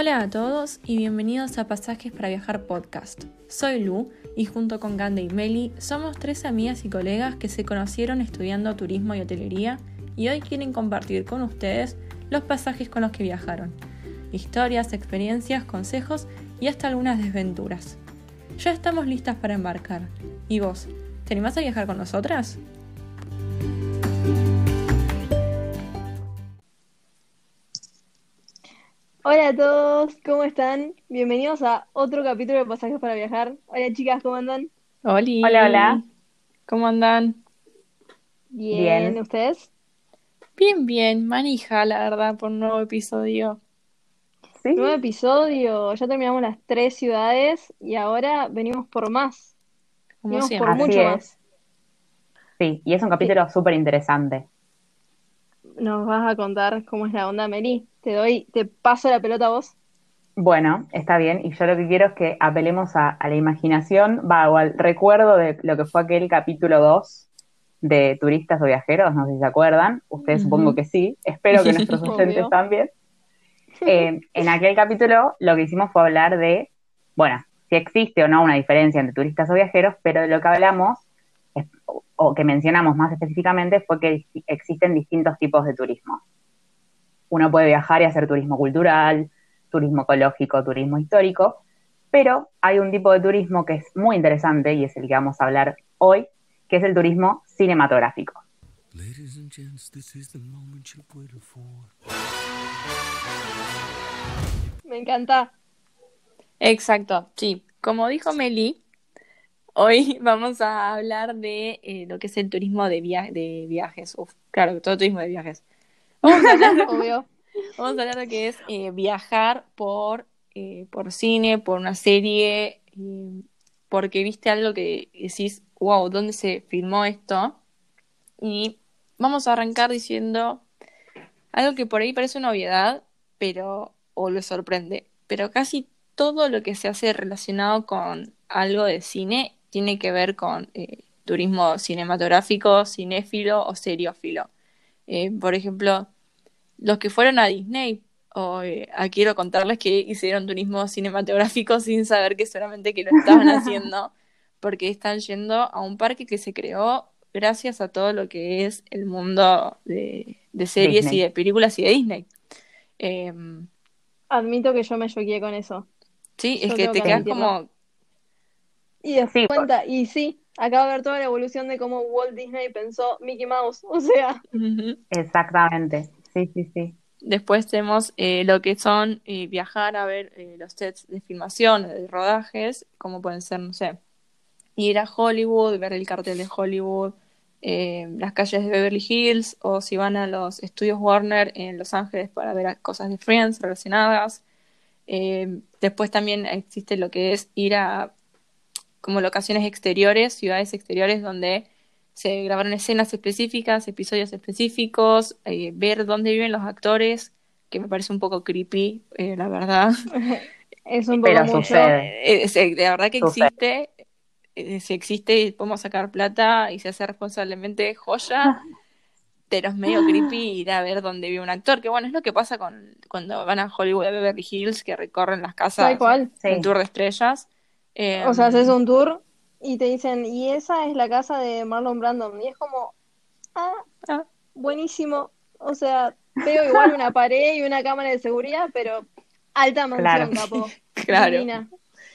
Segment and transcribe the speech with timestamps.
[0.00, 3.24] Hola a todos y bienvenidos a Pasajes para Viajar podcast.
[3.48, 7.64] Soy Lu y junto con Gande y Meli somos tres amigas y colegas que se
[7.64, 9.80] conocieron estudiando turismo y hotelería
[10.14, 11.96] y hoy quieren compartir con ustedes
[12.30, 13.72] los pasajes con los que viajaron,
[14.30, 16.28] historias, experiencias, consejos
[16.60, 17.98] y hasta algunas desventuras.
[18.56, 20.02] Ya estamos listas para embarcar.
[20.48, 20.86] ¿Y vos?
[21.24, 22.56] ¿Te animás a viajar con nosotras?
[29.30, 30.94] Hola a todos, ¿cómo están?
[31.10, 33.58] Bienvenidos a otro capítulo de Pasajes para Viajar.
[33.66, 34.70] Hola chicas, ¿cómo andan?
[35.02, 35.42] Oli.
[35.44, 36.04] Hola, hola.
[36.66, 37.44] ¿Cómo andan?
[38.50, 39.18] Bien, Bien.
[39.18, 39.70] ¿ustedes?
[40.56, 41.26] Bien, bien.
[41.26, 43.60] Manija, la verdad, por un nuevo episodio.
[44.62, 49.56] Sí, Nuevo episodio, ya terminamos las tres ciudades y ahora venimos por más.
[50.22, 50.58] Como Venimos siempre.
[50.58, 51.06] por Así mucho es.
[51.06, 51.38] más.
[52.58, 54.48] sí, y es un capítulo súper interesante.
[55.80, 57.86] Nos vas a contar cómo es la onda, Meli.
[58.02, 59.74] Te doy, te paso la pelota a vos.
[60.34, 64.22] Bueno, está bien, y yo lo que quiero es que apelemos a, a la imaginación,
[64.30, 67.28] va, o al recuerdo de lo que fue aquel capítulo 2
[67.80, 71.72] de turistas o viajeros, no sé si se acuerdan, ustedes supongo que sí, espero que
[71.74, 72.12] nuestros Obvio.
[72.12, 72.90] oyentes también.
[73.80, 76.68] Eh, en aquel capítulo lo que hicimos fue hablar de,
[77.14, 80.48] bueno, si existe o no una diferencia entre turistas o viajeros, pero de lo que
[80.48, 80.98] hablamos,
[82.16, 86.20] o- que mencionamos más específicamente, fue que existen distintos tipos de turismo.
[87.30, 89.30] Uno puede viajar y hacer turismo cultural,
[89.70, 91.62] turismo ecológico, turismo histórico,
[92.10, 95.40] pero hay un tipo de turismo que es muy interesante y es el que vamos
[95.40, 96.26] a hablar hoy,
[96.68, 98.42] que es el turismo cinematográfico.
[104.84, 105.52] Me encanta.
[106.60, 107.64] Exacto, sí.
[107.80, 108.82] Como dijo Meli,
[109.78, 114.14] hoy vamos a hablar de eh, lo que es el turismo de, via- de viajes.
[114.16, 115.64] Uf, claro, todo turismo de viajes.
[116.22, 117.26] Vamos a hablar, Obvio.
[117.76, 121.94] vamos a hablar de lo que es eh, viajar por, eh, por cine, por una
[121.94, 122.82] serie,
[123.88, 127.56] porque viste algo que decís, wow, ¿dónde se filmó esto?
[128.40, 128.80] Y
[129.18, 130.62] vamos a arrancar diciendo
[131.52, 133.04] algo que por ahí parece una obviedad,
[133.38, 139.02] pero, o lo sorprende, pero casi todo lo que se hace relacionado con algo de
[139.02, 144.50] cine tiene que ver con eh, turismo cinematográfico, cinéfilo o seriófilo.
[145.06, 146.08] Eh, por ejemplo,
[146.78, 148.02] los que fueron a Disney,
[148.34, 153.50] o eh, quiero contarles que hicieron turismo cinematográfico sin saber que solamente que lo estaban
[153.50, 154.12] haciendo,
[154.60, 158.84] porque están yendo a un parque que se creó gracias a todo lo que es
[158.90, 161.12] el mundo de, de series Disney.
[161.12, 162.26] y de películas y de Disney.
[162.98, 163.32] Eh,
[164.30, 165.86] Admito que yo me choqué con eso.
[166.36, 167.70] sí, es Yo que tengo te que quedas como,
[169.02, 172.34] Y después Sí, cuenta, y sí, acabo de ver toda la evolución de cómo Walt
[172.34, 173.84] Disney pensó Mickey Mouse.
[173.88, 174.42] O sea.
[175.10, 176.94] Exactamente, sí, sí, sí.
[177.20, 181.82] Después tenemos eh, lo que son eh, viajar a ver eh, los sets de filmación,
[181.82, 183.98] de rodajes, como pueden ser, no sé,
[184.76, 187.14] ir a Hollywood, ver el cartel de Hollywood,
[187.62, 191.94] eh, las calles de Beverly Hills, o si van a los estudios Warner en Los
[191.94, 194.44] Ángeles para ver a- cosas de Friends relacionadas.
[195.06, 198.12] Eh, después también existe lo que es ir a
[199.08, 201.66] como locaciones exteriores, ciudades exteriores donde
[202.12, 207.32] se grabaron escenas específicas, episodios específicos, eh, ver dónde viven los actores,
[207.70, 209.92] que me parece un poco creepy, eh, la verdad.
[210.84, 211.62] es un poco Pero mucho.
[211.62, 212.20] sucede.
[212.22, 213.46] Eh, es- de verdad que Sucede.
[213.46, 213.90] existe,
[214.56, 218.60] eh, si existe, podemos sacar plata y se hace responsablemente joya,
[219.48, 222.20] pero es medio creepy ir a ver dónde vive un actor, que bueno, es lo
[222.20, 226.30] que pasa con cuando van a Hollywood a Beverly Hills, que recorren las casas cual.
[226.42, 226.48] Sí.
[226.48, 227.48] en tour de estrellas.
[227.94, 229.22] Eh, O sea, haces un tour
[229.60, 232.40] y te dicen, y esa es la casa de Marlon Brandon.
[232.40, 232.94] Y es como,
[233.54, 233.72] ah,
[234.08, 235.30] ah, buenísimo.
[235.58, 239.04] O sea, veo igual una pared y una cámara de seguridad, pero
[239.54, 240.30] alta mansión, Claro.
[240.32, 240.66] capo.
[240.94, 241.68] claro, Divina.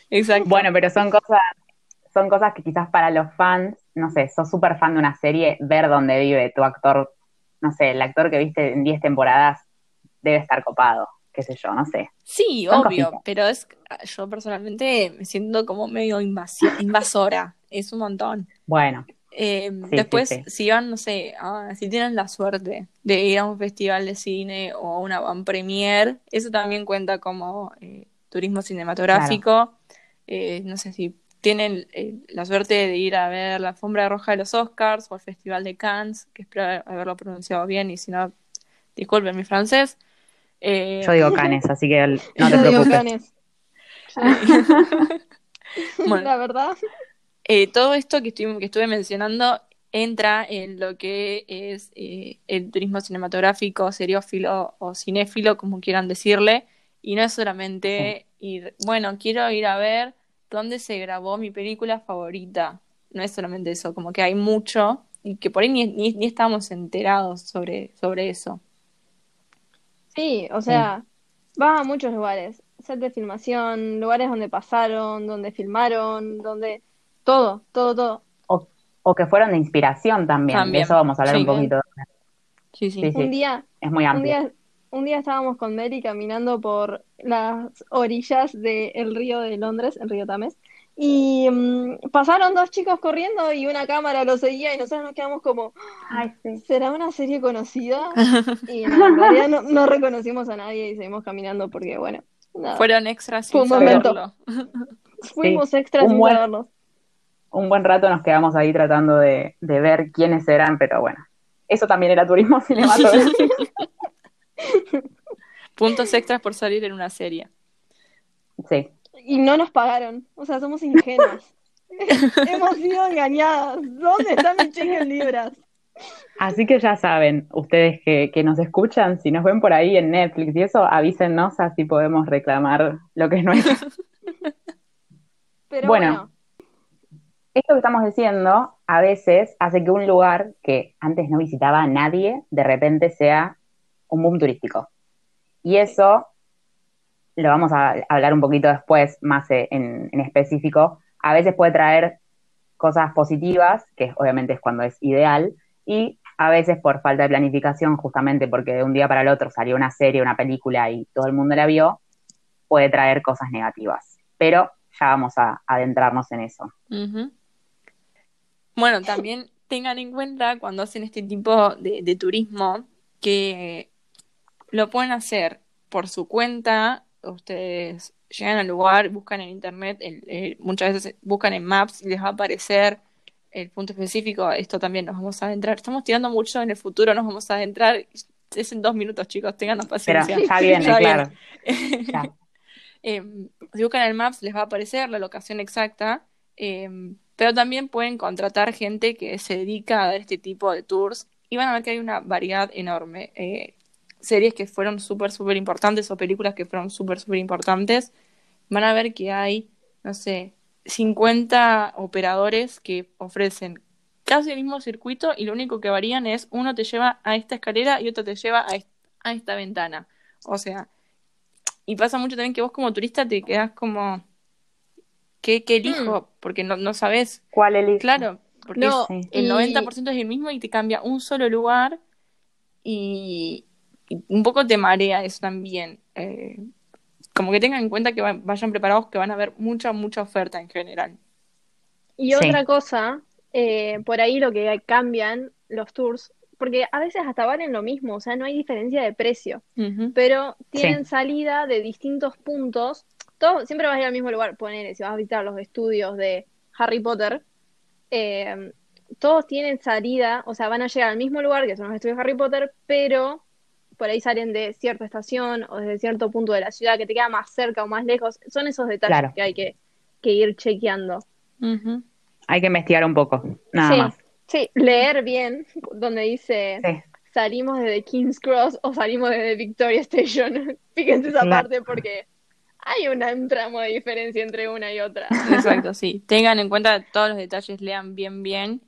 [0.09, 0.47] exacto.
[0.47, 1.41] Bueno, pero son cosas,
[2.13, 5.57] son cosas que quizás para los fans, no sé, sos súper fan de una serie,
[5.59, 7.13] ver dónde vive tu actor,
[7.59, 9.61] no sé, el actor que viste en 10 temporadas
[10.21, 12.09] debe estar copado, qué sé yo, no sé.
[12.23, 13.21] Sí, Son obvio, cositas.
[13.25, 13.67] pero es
[14.15, 18.47] yo personalmente me siento como medio invasi- invasora, es un montón.
[18.65, 20.43] Bueno, Eh, sí, después, sí.
[20.47, 24.15] si van, no sé, a- si tienen la suerte de ir a un festival de
[24.15, 29.73] cine o a una van premier, eso también cuenta como eh, turismo cinematográfico.
[30.27, 31.87] Eh, no sé si tienen
[32.29, 35.63] la suerte de ir a ver la alfombra roja de los Oscars o el Festival
[35.63, 38.31] de Cannes, que espero haberlo pronunciado bien y si no,
[38.95, 39.97] disculpen mi francés.
[40.65, 42.15] Eh, yo digo canes, así que no
[42.49, 42.89] te Yo digo preocupes.
[42.89, 43.33] Cannes.
[46.05, 46.23] Bueno.
[46.25, 46.77] La verdad,
[47.45, 49.61] Eh, todo esto que, estuve- que estuve mencionando
[49.91, 56.65] entra en lo que es eh, el turismo cinematográfico, seriófilo o cinéfilo, como quieran decirle,
[57.01, 60.13] Y no es solamente ir, bueno, quiero ir a ver
[60.51, 62.81] dónde se grabó mi película favorita.
[63.11, 66.25] No es solamente eso, como que hay mucho y que por ahí ni, ni, ni
[66.27, 68.61] estábamos enterados sobre, sobre eso.
[70.15, 71.05] Sí, o sea,
[71.57, 76.83] vas a muchos lugares, set de filmación, lugares donde pasaron, donde filmaron, donde
[77.23, 78.23] todo, todo, todo.
[78.47, 78.67] O,
[79.03, 80.57] o que fueron de inspiración también.
[80.59, 81.41] También, De eso vamos a hablar sí.
[81.41, 81.81] un poquito.
[82.73, 83.01] Sí, sí.
[83.01, 83.21] Sí, sí.
[83.21, 84.39] Un día, Es muy un amplio.
[84.41, 84.53] día,
[84.89, 90.25] un día estábamos con Mary caminando por las orillas del río de Londres, el río
[90.25, 90.57] Tames,
[90.95, 95.41] y mm, pasaron dos chicos corriendo y una cámara los seguía y nosotros nos quedamos
[95.41, 95.73] como,
[96.09, 96.57] Ay, sí.
[96.67, 98.09] ¿será una serie conocida?
[98.67, 102.23] Y no, en realidad no, no reconocimos a nadie y seguimos caminando porque, bueno,
[102.53, 104.35] nada, Fueron extras Fue un momento.
[105.33, 106.69] fuimos extras un sin buen- saberlo.
[107.51, 111.19] Un buen rato nos quedamos ahí tratando de, de ver quiénes eran, pero bueno.
[111.67, 113.55] Eso también era turismo cinematográfico.
[115.75, 117.47] Puntos extras por salir en una serie.
[118.69, 118.89] Sí.
[119.19, 121.53] Y no nos pagaron, o sea, somos ingenuos.
[122.47, 123.77] Hemos sido engañadas.
[123.81, 125.53] ¿Dónde está mi cheque en libras?
[126.39, 130.09] Así que ya saben, ustedes que, que nos escuchan, si nos ven por ahí en
[130.09, 133.87] Netflix y eso, avísennos así podemos reclamar lo que es nuestro.
[135.69, 136.11] Pero Bueno.
[136.11, 136.31] bueno,
[137.53, 141.87] Esto que estamos diciendo a veces hace que un lugar que antes no visitaba a
[141.87, 143.57] nadie, de repente sea
[144.07, 144.89] un boom turístico.
[145.61, 146.27] Y eso
[147.35, 150.99] lo vamos a hablar un poquito después, más eh, en, específico.
[151.19, 152.19] A veces puede traer
[152.77, 155.53] cosas positivas, que obviamente es cuando es ideal,
[155.85, 159.49] y a veces por falta de planificación, justamente porque de un día para el otro
[159.49, 162.01] salió una serie, una película y todo el mundo la vio,
[162.67, 164.17] puede traer cosas negativas.
[164.37, 166.71] Pero ya vamos a adentrarnos en eso.
[168.75, 172.85] Bueno, también tengan en cuenta cuando hacen este tipo de turismo
[173.21, 173.89] que
[174.69, 177.05] lo pueden hacer por su cuenta.
[177.23, 182.09] Ustedes llegan al lugar, buscan en internet, el- el- muchas veces buscan en Maps y
[182.09, 182.99] les va a aparecer
[183.51, 184.51] el punto específico.
[184.51, 185.75] Esto también nos vamos a adentrar.
[185.77, 188.05] Estamos tirando mucho en el futuro, nos vamos a adentrar.
[188.55, 190.37] Es en dos minutos, chicos, tengan Pero paciencia.
[190.47, 191.31] ya viene, Ya claro.
[193.03, 193.21] Eh,
[193.73, 196.25] si buscan el Maps les va a aparecer la locación exacta,
[196.57, 196.89] eh,
[197.35, 201.57] pero también pueden contratar gente que se dedica a dar este tipo de tours y
[201.57, 203.31] van a ver que hay una variedad enorme.
[203.35, 203.75] Eh,
[204.23, 208.11] series que fueron súper, súper importantes o películas que fueron súper, súper importantes,
[208.69, 209.69] van a ver que hay,
[210.03, 210.53] no sé,
[210.85, 213.81] 50 operadores que ofrecen
[214.23, 217.55] casi el mismo circuito y lo único que varían es uno te lleva a esta
[217.55, 218.87] escalera y otro te lleva a, est-
[219.23, 220.07] a esta ventana.
[220.45, 220.87] O sea,
[221.85, 224.23] y pasa mucho también que vos como turista te quedás como,
[225.41, 226.29] ¿qué, qué elijo?
[226.39, 227.43] Porque no, no sabes.
[227.51, 227.99] ¿Cuál elijo?
[227.99, 231.49] Claro, porque No, es- y- el 90% es el mismo y te cambia un solo
[231.49, 231.99] lugar
[232.83, 233.65] y
[234.27, 235.99] un poco te marea eso también.
[236.15, 236.57] Eh,
[237.33, 240.21] como que tengan en cuenta que va- vayan preparados que van a haber mucha, mucha
[240.21, 241.17] oferta en general.
[242.15, 242.45] Y Sí.
[242.47, 243.21] otra cosa,
[243.53, 248.15] eh, por ahí lo que cambian los tours, porque a veces hasta valen lo mismo,
[248.15, 249.63] o sea, no hay diferencia de precio,
[250.13, 253.05] pero tienen salida de distintos puntos.
[253.39, 256.15] Todo, siempre vas a ir al mismo lugar, ponele, si vas a visitar los estudios
[256.15, 256.45] de
[256.77, 257.41] Harry Potter,
[258.11, 258.71] eh,
[259.19, 262.17] todos tienen salida, o sea, van a llegar al mismo lugar, que son los estudios
[262.17, 263.43] de Harry Potter, pero
[264.03, 267.13] por ahí salen de cierta estación o desde cierto punto de la ciudad que te
[267.13, 268.37] queda más cerca o más lejos.
[268.49, 269.33] Son esos detalles Claro.
[269.33, 269.77] que hay que,
[270.21, 271.19] que ir chequeando.
[272.47, 273.41] Hay que investigar un poco,
[273.71, 274.17] nada sí, más.
[274.47, 277.01] sí, leer bien, donde dice Sí.
[277.33, 280.77] salimos desde King's Cross o salimos desde Victoria Station.
[280.95, 281.69] Fíjense esa Claro.
[281.69, 282.25] parte porque
[282.79, 285.27] hay una, un tramo de diferencia entre una y otra.
[285.49, 286.21] Exacto, sí.
[286.27, 288.81] Tengan en cuenta todos los detalles, lean bien, bien.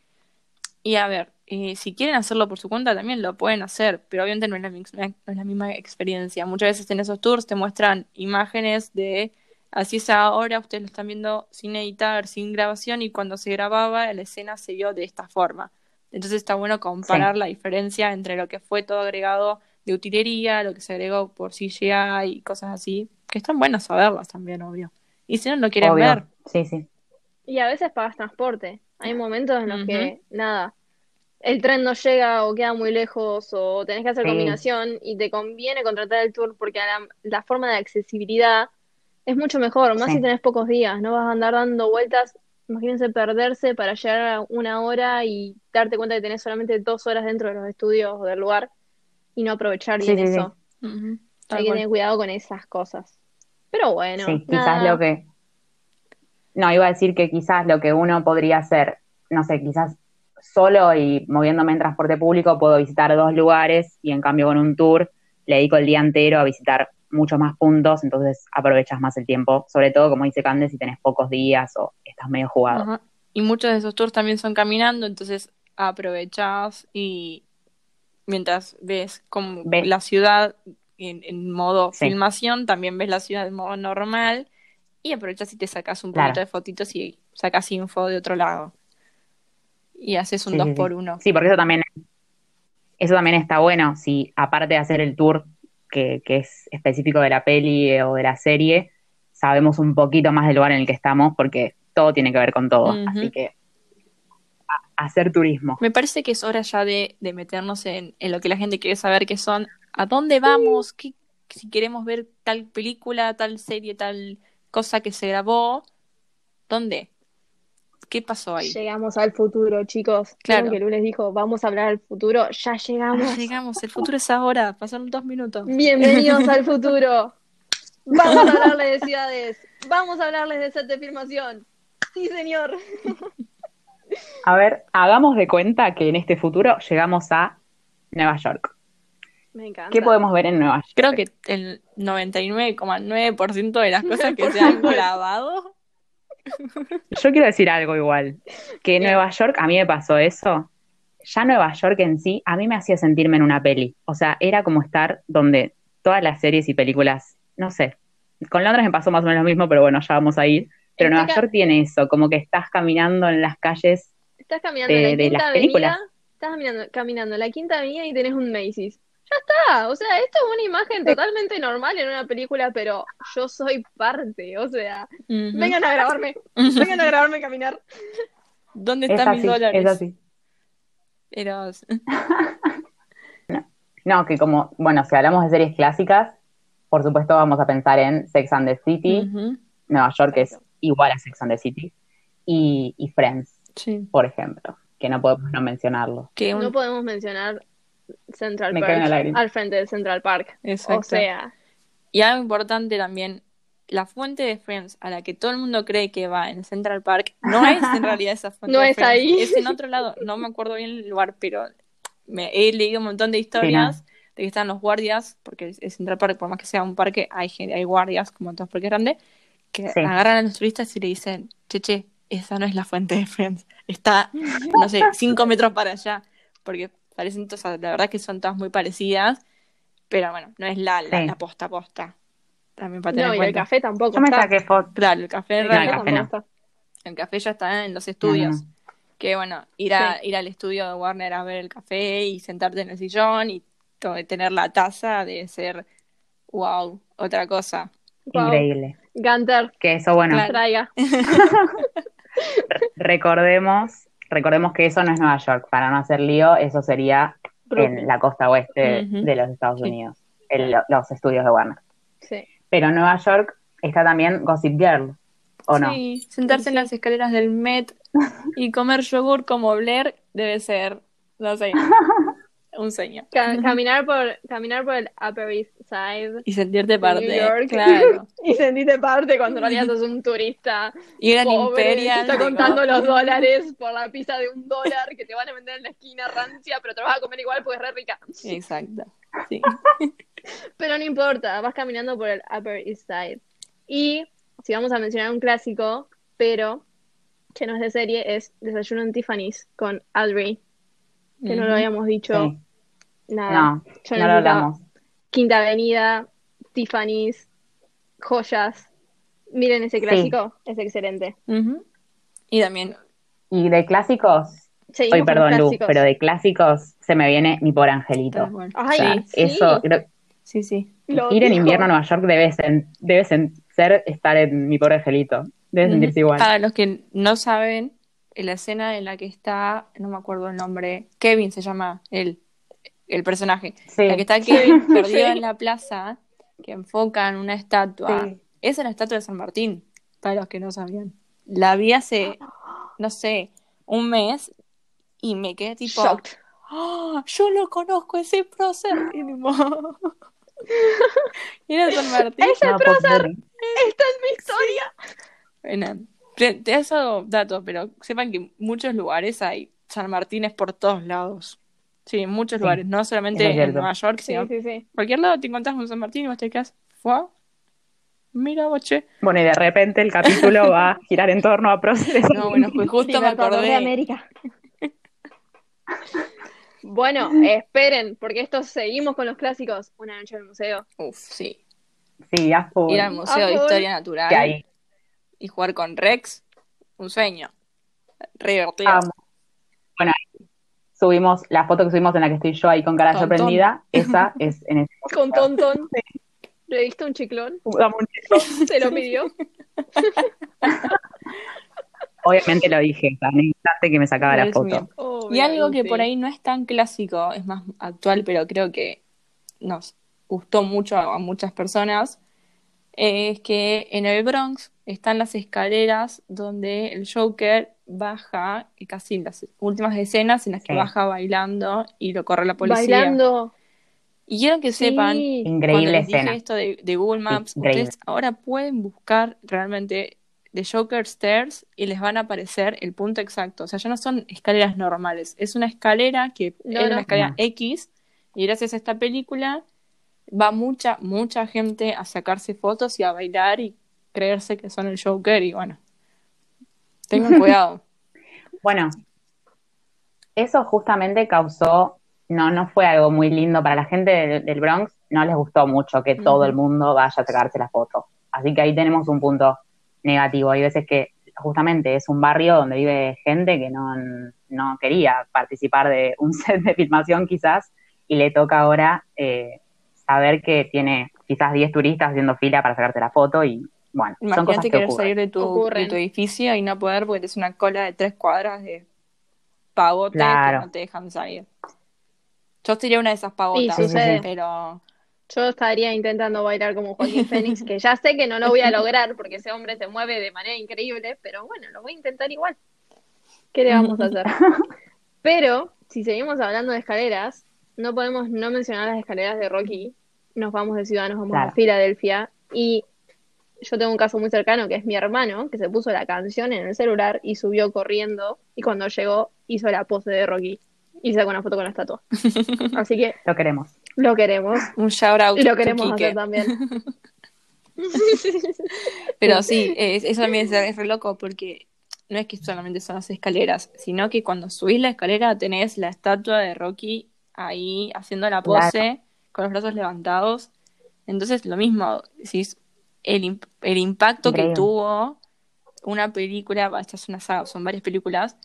[0.83, 4.23] Y a ver, eh, si quieren hacerlo por su cuenta también lo pueden hacer, pero
[4.23, 6.45] obviamente no es la, no es la misma experiencia.
[6.45, 9.31] Muchas veces en esos tours te muestran imágenes de
[9.71, 14.11] así es ahora, ustedes lo están viendo sin editar, sin grabación, y cuando se grababa
[14.13, 15.71] la escena se vio de esta forma.
[16.11, 20.73] Entonces está bueno comparar la diferencia entre lo que fue todo agregado de utilería, lo
[20.73, 24.91] que se agregó por CGI y cosas así, que están buenas saberlas también, obvio.
[25.27, 26.05] Y si no lo quieren Obvio.
[26.05, 26.87] ver, Sí, sí.
[27.45, 28.79] Y a veces pagas transporte.
[28.97, 30.73] Hay momentos en los que, nada,
[31.45, 34.29] el tren no llega o queda muy lejos o tenés que hacer Sí.
[34.29, 38.69] combinación y te conviene contratar el tour porque la, la forma de accesibilidad
[39.27, 40.17] es mucho mejor, más Sí.
[40.17, 42.37] si tenés pocos días, no vas a andar dando vueltas,
[42.67, 47.25] imagínense perderse para llegar a una hora y darte cuenta que tenés solamente dos horas
[47.25, 48.71] dentro de los estudios o del lugar
[49.35, 50.39] y no aprovechar Sí, bien sí, sí.
[50.39, 50.55] eso.
[51.49, 53.19] Hay que tener cuidado con esas cosas.
[53.69, 55.25] Pero bueno, Sí, quizás lo que...
[56.55, 58.97] No, iba a decir que quizás lo que uno podría hacer,
[59.29, 59.95] no sé, quizás
[60.53, 64.75] solo y moviéndome en transporte público puedo visitar dos lugares y en cambio con un
[64.75, 65.11] tour
[65.45, 69.65] le dedico el día entero a visitar muchos más puntos, entonces aprovechas más el tiempo,
[69.69, 72.81] sobre todo como dice Cande, si tenés pocos días o estás medio jugado.
[72.83, 73.01] Ajá.
[73.33, 77.43] Y muchos de esos tours también son caminando, entonces aprovechás y
[78.27, 79.87] mientras ves como Ves.
[79.87, 80.55] la ciudad
[80.97, 82.05] en, en modo Sí.
[82.07, 84.47] filmación, también ves la ciudad en modo normal
[85.03, 86.29] y aprovechas y te sacas un Claro.
[86.29, 88.73] poquito de fotitos y sacas info de otro lado.
[89.97, 90.77] Y haces un Sí, dos sí, sí.
[90.77, 91.19] por uno.
[91.19, 91.81] Sí, porque eso también,
[92.97, 95.45] eso también está bueno, si aparte de hacer el tour
[95.89, 98.91] que, que es específico de la peli eh, o de la serie,
[99.31, 102.53] sabemos un poquito más del lugar en el que estamos, porque todo tiene que ver
[102.53, 102.97] con todo.
[103.05, 103.51] Así que
[104.97, 105.77] a- hacer turismo.
[105.81, 108.79] Me parece que es hora ya de, de meternos en, en lo que la gente
[108.79, 111.13] quiere saber, que son a dónde vamos, qué,
[111.49, 114.39] si queremos ver tal película, tal serie, tal
[114.71, 115.83] cosa que se grabó,
[116.69, 117.11] ¿dónde?
[118.09, 118.71] ¿Qué pasó ahí?
[118.71, 120.35] Llegamos al futuro, chicos.
[120.43, 120.71] Claro.
[120.71, 122.47] Que Lunes dijo, vamos a hablar del futuro.
[122.51, 123.27] Ya llegamos.
[123.31, 125.65] Ah, llegamos, el futuro es ahora, pasaron dos minutos.
[125.65, 127.33] Bienvenidos al futuro.
[128.05, 129.67] Vamos a hablarles de ciudades.
[129.89, 131.65] Vamos a hablarles de set de filmación.
[132.13, 132.77] Sí, señor.
[134.45, 137.57] A ver, hagamos de cuenta que en este futuro llegamos a
[138.11, 138.75] Nueva York.
[139.53, 139.89] Me encanta.
[139.89, 140.87] ¿Qué podemos ver en Nueva York?
[140.95, 145.74] Creo que el 99,9% de las cosas que se han grabado.
[147.21, 148.37] Yo quiero decir algo igual,
[148.83, 150.69] que Nueva York a mí me pasó eso.
[151.23, 153.95] Ya Nueva York en sí, a mí me hacía sentirme en una peli.
[154.05, 155.73] O sea, era como estar donde
[156.03, 157.97] todas las series y películas, no sé,
[158.49, 160.67] con Londres me pasó más o menos lo mismo, pero bueno, ya vamos a ir.
[160.97, 164.13] Pero Nueva York tiene eso, como que estás caminando en las calles.
[164.37, 165.61] Estás caminando de- en la de quinta las avenida.
[165.61, 165.97] películas.
[166.33, 168.99] Estás caminando, caminando en la quinta avenida y tenés un Macy's.
[169.29, 169.87] Ya está.
[169.89, 173.05] O sea, esto es una imagen totalmente normal en una película, pero
[173.35, 174.57] yo soy parte.
[174.57, 176.35] O sea, vengan a grabarme.
[176.55, 177.81] Vengan a grabarme caminar.
[178.73, 179.81] ¿Dónde Es están mis dólares?
[179.83, 180.15] es así.
[181.31, 181.71] Pero-
[184.03, 186.31] No, que como, bueno, si hablamos de series clásicas,
[186.89, 189.27] por supuesto vamos a pensar en Sex and the City,
[189.87, 191.91] Nueva York es igual a Sex and the City,
[192.45, 194.07] y, y Friends, Sí.
[194.11, 196.29] por ejemplo, que no podemos no mencionarlo.
[196.35, 197.65] Que un- No podemos mencionar
[198.33, 198.91] Central Me Park
[199.35, 200.57] al frente de Central Park.
[200.63, 200.99] Exacto.
[200.99, 201.53] O sea,
[202.11, 203.41] Y algo importante también,
[203.87, 207.03] la fuente de Friends a la que todo el mundo cree que va en Central
[207.03, 209.41] Park no es en realidad esa fuente No de es Friends, ahí.
[209.41, 211.67] es en otro lado, no me acuerdo bien el lugar, pero
[212.25, 214.03] me he leído un montón de historias
[214.35, 216.95] de que están los guardias, porque es- es Central Park, por más que sea un
[216.95, 219.17] parque, hay, hay guardias, como en todos parques grandes,
[219.71, 219.99] que Sí.
[219.99, 223.25] agarran a los turistas y le dicen, che, che, esa no es la fuente de
[223.27, 224.31] Friends, está,
[224.79, 226.23] no sé, cinco metros para allá,
[226.63, 229.45] porque parecen, o sea, la verdad que son todas muy parecidas,
[230.09, 231.25] pero bueno, no es la, la, Sí.
[231.27, 232.15] la posta posta.
[232.75, 234.41] También para tener no, en y el café tampoco Yo me está.
[234.43, 234.91] saqué foto.
[234.93, 235.91] Claro, el café, El café no.
[236.03, 236.45] tampoco está.
[237.05, 238.61] el café ya está en los estudios.
[238.63, 238.67] No,
[239.17, 242.81] Que bueno, ir, a, ir al estudio de Warner a ver el café y sentarte
[242.81, 243.63] en el sillón y
[244.27, 245.85] tener la taza de ser,
[246.51, 247.91] wow, otra cosa.
[248.25, 248.45] Wow.
[248.47, 248.97] Increíble.
[249.13, 250.51] Gunter, Que eso, bueno, Claro.
[250.51, 250.91] traiga.
[252.95, 257.35] recordemos, recordemos que eso no es Nueva York, para no hacer lío, eso sería
[257.71, 259.87] en la costa oeste de los Estados Sí.
[259.89, 260.17] Unidos,
[260.49, 261.77] el- los estudios de Warner.
[262.21, 262.45] Sí.
[262.69, 265.15] Pero en Nueva York está también Gossip Girl,
[265.67, 265.91] ¿o no?
[265.93, 267.93] Sí, sentarse en las escaleras del Met
[268.55, 270.99] y comer yogur como Blair debe ser,
[271.39, 271.71] no sé,
[272.77, 273.25] un sueño.
[273.31, 277.67] Ca- caminar por caminar por el Upper East Side Y sentirte parte, New York.
[277.69, 278.27] claro.
[278.43, 282.21] y sentirte parte cuando en realidad sos un turista pobre que Imperial.
[282.21, 285.77] está contando los dólares por la pizza de un dólar que te van a vender
[285.77, 288.19] en la esquina rancia, pero te vas a comer igual porque es re rica.
[288.43, 289.03] Exacto,
[289.49, 289.61] sí.
[290.77, 293.39] Pero no importa, vas caminando por el Upper East Side.
[293.87, 294.25] Y
[294.63, 296.85] si vamos a mencionar un clásico, pero
[297.55, 300.59] que no es de serie, es Desayuno en Tiffany's con Audrey,
[301.43, 302.33] que no lo habíamos dicho
[303.27, 303.33] Sí.
[303.35, 303.51] nada.
[303.53, 304.79] No, Yo no lo hablamos.
[305.35, 306.27] Quinta Avenida,
[306.71, 307.49] Tiffany's,
[308.21, 308.87] joyas.
[309.51, 311.35] Miren ese clásico, es excelente.
[312.49, 312.95] Y también,
[313.49, 314.69] Y de clásicos,
[315.11, 315.87] hoy perdón Lu, clásicos.
[315.87, 318.49] pero de clásicos se me viene mi pobre angelito.
[318.73, 319.41] Ay, O sea, sí.
[319.41, 320.05] eso, creo-
[320.43, 320.91] Sí, sí.
[321.07, 324.77] Lo ir en invierno a Nueva York debe ser, debe sen- ser estar en mi
[324.77, 325.43] pobre angelito.
[325.71, 326.39] Debe sentirse igual.
[326.39, 327.91] Para los que no saben,
[328.35, 332.01] en la escena en la que está, no me acuerdo el nombre, Kevin se llama
[332.11, 332.39] el,
[333.07, 333.73] el personaje.
[333.87, 334.07] Sí.
[334.07, 335.31] La que está Kevin perdido Sí.
[335.31, 336.17] en la plaza,
[336.63, 338.23] que enfocan una estatua.
[338.25, 338.39] Sí.
[338.61, 339.83] Esa es la estatua de San Martín,
[340.21, 341.13] para los que no sabían.
[341.45, 342.39] La vi hace,
[342.97, 343.51] no sé,
[343.85, 344.51] un mes
[345.21, 346.31] y me quedé tipo, Shocked.
[346.71, 347.23] ¡Ah!
[347.27, 348.97] yo lo conozco ese prócer.
[349.13, 349.19] Y
[351.75, 352.45] era San Martín.
[352.51, 353.31] ¡Ese No, prócer!
[353.87, 354.93] ¡Esta es mi historia!
[355.63, 360.53] Bueno, te, te he dado datos, pero sepan que en muchos lugares hay San Martínez
[360.53, 361.59] por todos lados.
[362.05, 363.73] Sí, en muchos Sí, lugares, no solamente en.
[363.73, 364.87] Nueva York, Sí, sino sí, sí.
[364.93, 367.25] cualquier lado te encontrás un San Martín y vos te quedás Fue.
[368.33, 369.07] Mira, boche.
[369.21, 372.25] Bueno, y de repente el capítulo va a girar en torno a próceres.
[372.33, 373.75] No, bueno, pues justo me Libertador de acordé.
[373.75, 374.29] América.
[376.83, 379.91] bueno, esperen, porque esto seguimos con los clásicos.
[379.97, 380.85] Una noche en el museo.
[380.97, 381.57] Uf, sí.
[382.33, 382.91] Sí, a full.
[382.93, 383.61] Ir al Museo A de full.
[383.63, 384.65] Historia Natural Que ahí
[385.39, 386.43] y jugar con Rex,
[386.97, 387.51] un sueño.
[388.35, 388.89] Re divertido.
[388.89, 389.11] amo.
[389.97, 390.34] Bueno, ahí
[390.97, 393.29] subimos la foto que subimos en la que estoy yo ahí con cara Tontón.
[393.29, 393.83] sorprendida.
[393.91, 395.89] Esa es en ese Con Tontón.
[396.67, 397.59] ¿Le diste un chiclón?
[397.63, 397.75] Un.
[398.67, 399.25] Se lo pidió.
[402.23, 404.89] Obviamente lo dije, tan instante que me sacaba la foto.
[405.29, 409.03] Y algo que por ahí no es tan clásico, es más actual, pero creo que
[409.59, 409.95] nos
[410.27, 412.19] gustó mucho a muchas personas,
[412.97, 419.45] es que en el Bronx están las escaleras donde el Joker baja, y casi las
[419.59, 420.77] últimas escenas en las que Sí.
[420.77, 422.99] baja bailando y lo corre la policía.
[423.01, 423.53] Bailando.
[424.27, 425.43] Y quiero que sepan, Sí.
[425.45, 427.83] Increíble les dije esto de, de Google Maps, increíble.
[427.83, 430.17] ustedes ahora pueden buscar realmente
[430.53, 433.65] The Joker Stairs y les van a aparecer el punto exacto.
[433.65, 436.91] O sea, ya no son escaleras normales, es una escalera que No, es no.
[436.93, 437.35] una escalera No.
[437.37, 437.91] X
[438.33, 439.63] y gracias a esta película
[440.29, 443.75] va mucha, mucha gente a sacarse fotos y a bailar y
[444.11, 445.77] creerse que son el Joker y bueno,
[447.07, 447.81] tengan cuidado.
[448.63, 448.89] Bueno,
[450.35, 451.97] eso justamente causó,
[452.29, 455.67] no, no fue algo muy lindo para la gente del, del Bronx, no les gustó
[455.67, 458.07] mucho que todo el mundo vaya a sacarse la foto.
[458.31, 459.57] Así que ahí tenemos un punto
[460.03, 460.51] negativo.
[460.51, 463.95] Hay veces que justamente es un barrio donde vive gente que no,
[464.49, 467.71] no quería participar de un set de filmación quizás
[468.07, 469.61] y le toca ahora eh,
[470.05, 474.45] saber que tiene quizás 10 turistas haciendo fila para sacarte la foto y bueno, son
[474.45, 474.97] cosas que querer ocurren.
[474.97, 478.13] salir de tu, de tu edificio y no poder porque es una cola de tres
[478.13, 478.85] cuadras de
[479.73, 480.59] pavotes Claro.
[480.59, 481.45] que no te dejan salir.
[482.63, 484.19] Yo sería una de esas pavotas, Sí, sucede.
[484.21, 484.81] pero
[485.29, 488.71] Yo estaría intentando bailar como Joaquín Phoenix, que ya sé que no lo voy a
[488.71, 492.31] lograr porque ese hombre se mueve de manera increíble, pero bueno, lo voy a intentar
[492.31, 492.55] igual.
[493.53, 494.25] ¿Qué le vamos a hacer?
[495.21, 497.45] Pero, si seguimos hablando de escaleras,
[497.77, 499.93] no podemos no mencionar las escaleras de Rocky.
[500.35, 501.49] Nos vamos de ciudad, nos vamos Claro.
[501.49, 502.29] a Filadelfia.
[502.53, 502.83] Y
[503.61, 506.51] yo tengo un caso muy cercano que es mi hermano, que se puso la canción
[506.53, 508.37] en el celular y subió corriendo.
[508.55, 510.59] Y cuando llegó, hizo la pose de Rocky
[511.01, 512.01] y sacó una foto con la estatua.
[512.75, 513.69] Así que Lo queremos.
[513.95, 514.59] lo queremos.
[514.77, 516.45] un shout out Y lo queremos hacer también.
[519.19, 521.67] Pero sí, es- eso también es, es re loco porque
[522.09, 525.89] no es que solamente son las escaleras, sino que cuando subís la escalera tenés la
[525.89, 530.49] estatua de Rocky ahí haciendo la pose con los brazos levantados.
[531.07, 532.57] Entonces, lo mismo, decís,
[533.03, 535.19] el, el impacto que tuvo
[535.83, 538.37] una película, bah, esta es una saga, son varias películas,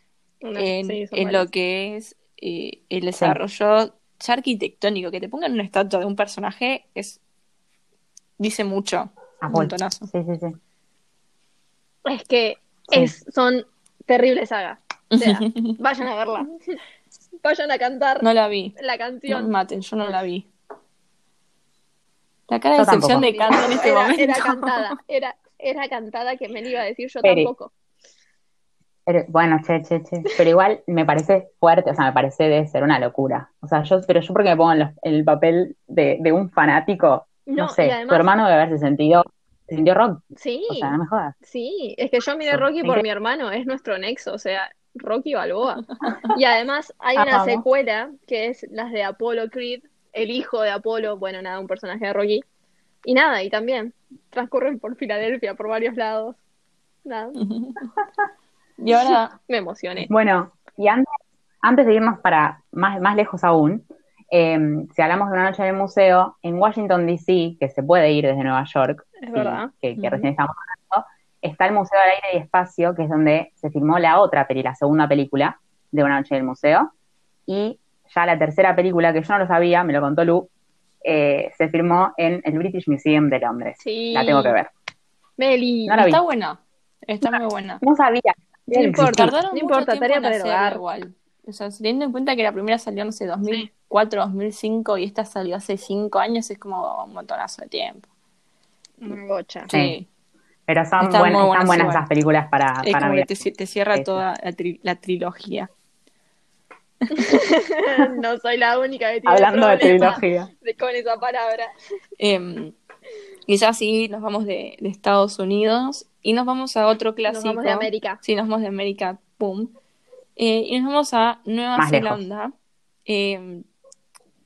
[0.42, 1.32] No, en, sí, en varias.
[1.44, 6.16] lo que es eh, el desarrollo ya arquitectónico, que te pongan una estatua de un
[6.16, 7.20] personaje es
[8.36, 9.60] dice mucho, A un full.
[9.60, 10.06] montonazo.
[10.06, 10.46] Sí, sí, sí.
[12.04, 12.58] Es que
[12.90, 12.98] Sí.
[13.00, 13.64] es, son
[14.04, 14.80] terribles sagas.
[15.10, 15.38] O sea,
[15.78, 16.46] vayan a verla.
[17.42, 18.74] Vayan a cantar No la vi.
[18.80, 19.50] la No me canción.
[19.50, 20.46] maten, yo no la vi.
[22.48, 23.06] La cara de Yo tampoco.
[23.08, 24.22] decepción de Candy en este era, momento.
[24.22, 27.72] era cantada, era, era cantada que me iba a decir yo tampoco.
[29.04, 30.22] Pero, bueno, che, che, che.
[30.36, 33.50] Pero igual me parece fuerte, o sea, me parece de ser una locura.
[33.60, 36.32] O sea, yo, pero yo porque me pongo en, los- en el papel de, de
[36.32, 39.24] un fanático, no, No, sé, además- tu hermano debe haberse sentido,
[39.68, 41.34] se sintió rock, Sí, o sea, no me jodas.
[41.40, 42.56] sí, es que yo miré.
[42.56, 45.84] Rocky por mi hermano, es nuestro nexo, o sea, Rocky Balboa.
[46.36, 51.16] Y además hay una secuela que es las de Apollo Creed, el hijo de Apolo,
[51.18, 52.40] bueno, nada, un personaje de Rocky.
[53.04, 53.94] Y nada, y también
[54.30, 56.36] transcurren por Filadelfia, por varios lados.
[57.04, 57.30] Nada,
[58.82, 60.06] Y ahora, me emocioné.
[60.08, 61.12] Bueno, y antes,
[61.60, 63.84] antes de irnos para más, más lejos aún,
[64.30, 68.12] eh, si hablamos de una noche en el museo, en Washington, D.C., que se puede
[68.12, 69.70] ir desde Nueva York, Es verdad.
[69.80, 71.08] que, recién estamos hablando,
[71.42, 74.62] está el Museo del Aire y Espacio, que es donde se filmó la otra peli,
[74.62, 75.58] la segunda película
[75.90, 76.92] de Una Noche en el Museo,
[77.46, 77.78] y
[78.14, 80.48] ya la tercera película, que yo no lo sabía, me lo contó Lu,
[81.02, 83.78] eh, se filmó en el British Museum de Londres.
[83.80, 84.12] Sí.
[84.12, 84.70] La tengo que ver.
[85.36, 86.60] Meli, No está buena.
[87.00, 87.78] Está muy buena.
[87.80, 88.34] No sabía.
[88.66, 89.24] No importa.
[89.24, 90.74] Tardaron No mucho importa, tiempo tarea en hogar.
[90.74, 91.14] igual.
[91.46, 95.24] O sea, teniendo en cuenta que la primera salió, no sé, 2004, 2005 y esta
[95.24, 98.08] salió hace 5 años, es como un montonazo de tiempo.
[99.00, 99.64] Una bocha.
[99.70, 100.06] Sí.
[100.72, 101.96] Pero son Están buenas, muy buenas están buenas igual.
[101.96, 105.68] esas películas para, Es para como te, ci- te cierra toda la, tri- la trilogía.
[108.20, 110.48] no soy la única que tiene Hablando de trilogía.
[110.60, 111.64] de- con esa palabra.
[112.18, 112.72] Eh,
[113.46, 117.48] quizás sí nos vamos de, de Estados Unidos y nos vamos a otro Nos clásico.
[117.48, 118.18] vamos de América.
[118.22, 119.68] Sí, nos vamos de América, pum.
[120.36, 121.90] Eh, y nos vamos a Nueva Más.
[121.90, 122.52] Zelanda,
[123.06, 123.62] eh,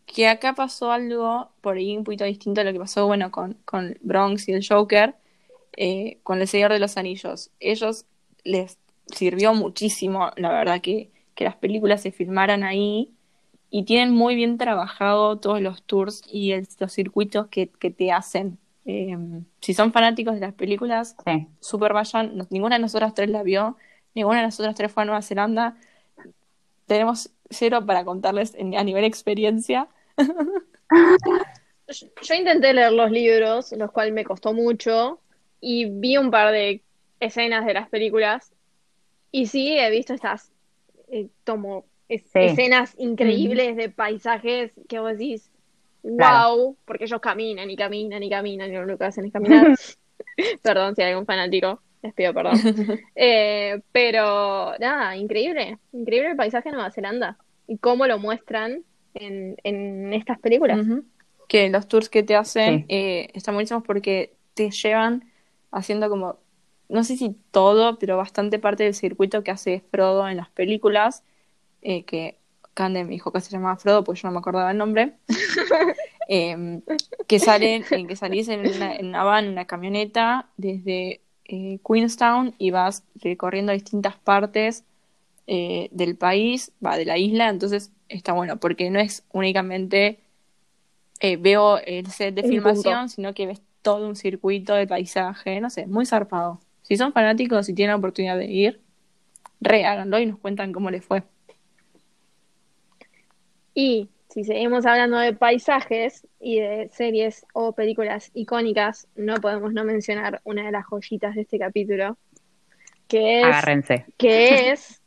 [0.07, 3.59] que acá pasó algo por ahí un poquito distinto a lo que pasó, bueno, con,
[3.67, 5.15] con Bronx y el Joker,
[5.77, 7.51] eh, con El Señor de los Anillos.
[7.61, 8.07] Ellos
[8.45, 13.11] les sirvió muchísimo, la verdad, que, que las películas se filmaran ahí
[13.71, 18.13] y tienen muy bien trabajado todos los tours y el- los circuitos que, que te
[18.13, 18.59] hacen.
[18.87, 19.17] Eh,
[19.61, 21.47] si son fanáticos de las películas, Sí.
[21.61, 22.37] super vayan.
[22.37, 23.77] No- ninguna de nosotras tres la vio,
[24.15, 25.77] ninguna de nosotras tres fue a Nueva Zelanda.
[26.87, 29.89] Tenemos cero para contarles en- a nivel experiencia.
[31.89, 35.19] Yo, yo intenté leer los libros, los cuales me costó mucho,
[35.61, 36.83] y vi un par de
[37.21, 38.53] escenas de las películas,
[39.33, 40.51] y sí he visto estas
[41.11, 42.39] eh, como es- Sí.
[42.41, 45.51] escenas increíbles de paisajes que vos decís,
[46.03, 46.77] wow, Claro.
[46.85, 49.75] porque ellos caminan y caminan y caminan y lo único que hacen es caminar.
[50.63, 52.55] Perdón si hay algún fanático, les pido perdón.
[53.15, 58.83] Eh, pero nada, increíble, increíble el paisaje de Nueva Zelanda y cómo lo muestran
[59.15, 60.87] en, en estas películas.
[61.49, 62.87] Que los tours que te hacen Sí.
[62.89, 65.31] eh, están buenísimos porque te llevan
[65.75, 66.39] haciendo como,
[66.89, 71.23] no sé si todo, pero bastante parte del circuito que hace Frodo en las películas,
[71.83, 72.39] eh, que
[72.75, 75.15] Cande me dijo que se llamaba Frodo, pues yo no me acordaba el nombre,
[76.27, 76.81] Em,
[77.27, 81.79] que salen, en que salís en una, en una van, en una camioneta, desde eh,
[81.87, 84.85] Queenstown y vas recorriendo distintas partes
[85.47, 90.19] eh, del país, va, de la isla, entonces está bueno, porque no es únicamente
[91.21, 93.09] eh, veo el set de filmación, punto.
[93.09, 96.59] sino que ves todo un circuito de paisaje, no sé, muy zarpado.
[96.83, 98.81] Si son fanáticos y tienen la oportunidad de ir,
[99.61, 101.23] re háganlo y nos cuentan cómo les fue.
[103.75, 109.85] Y si seguimos hablando de paisajes y de series o películas icónicas, no podemos no
[109.85, 112.17] mencionar una de las joyitas de este capítulo,
[113.07, 114.07] que es, Agárrense.
[114.17, 115.03] que es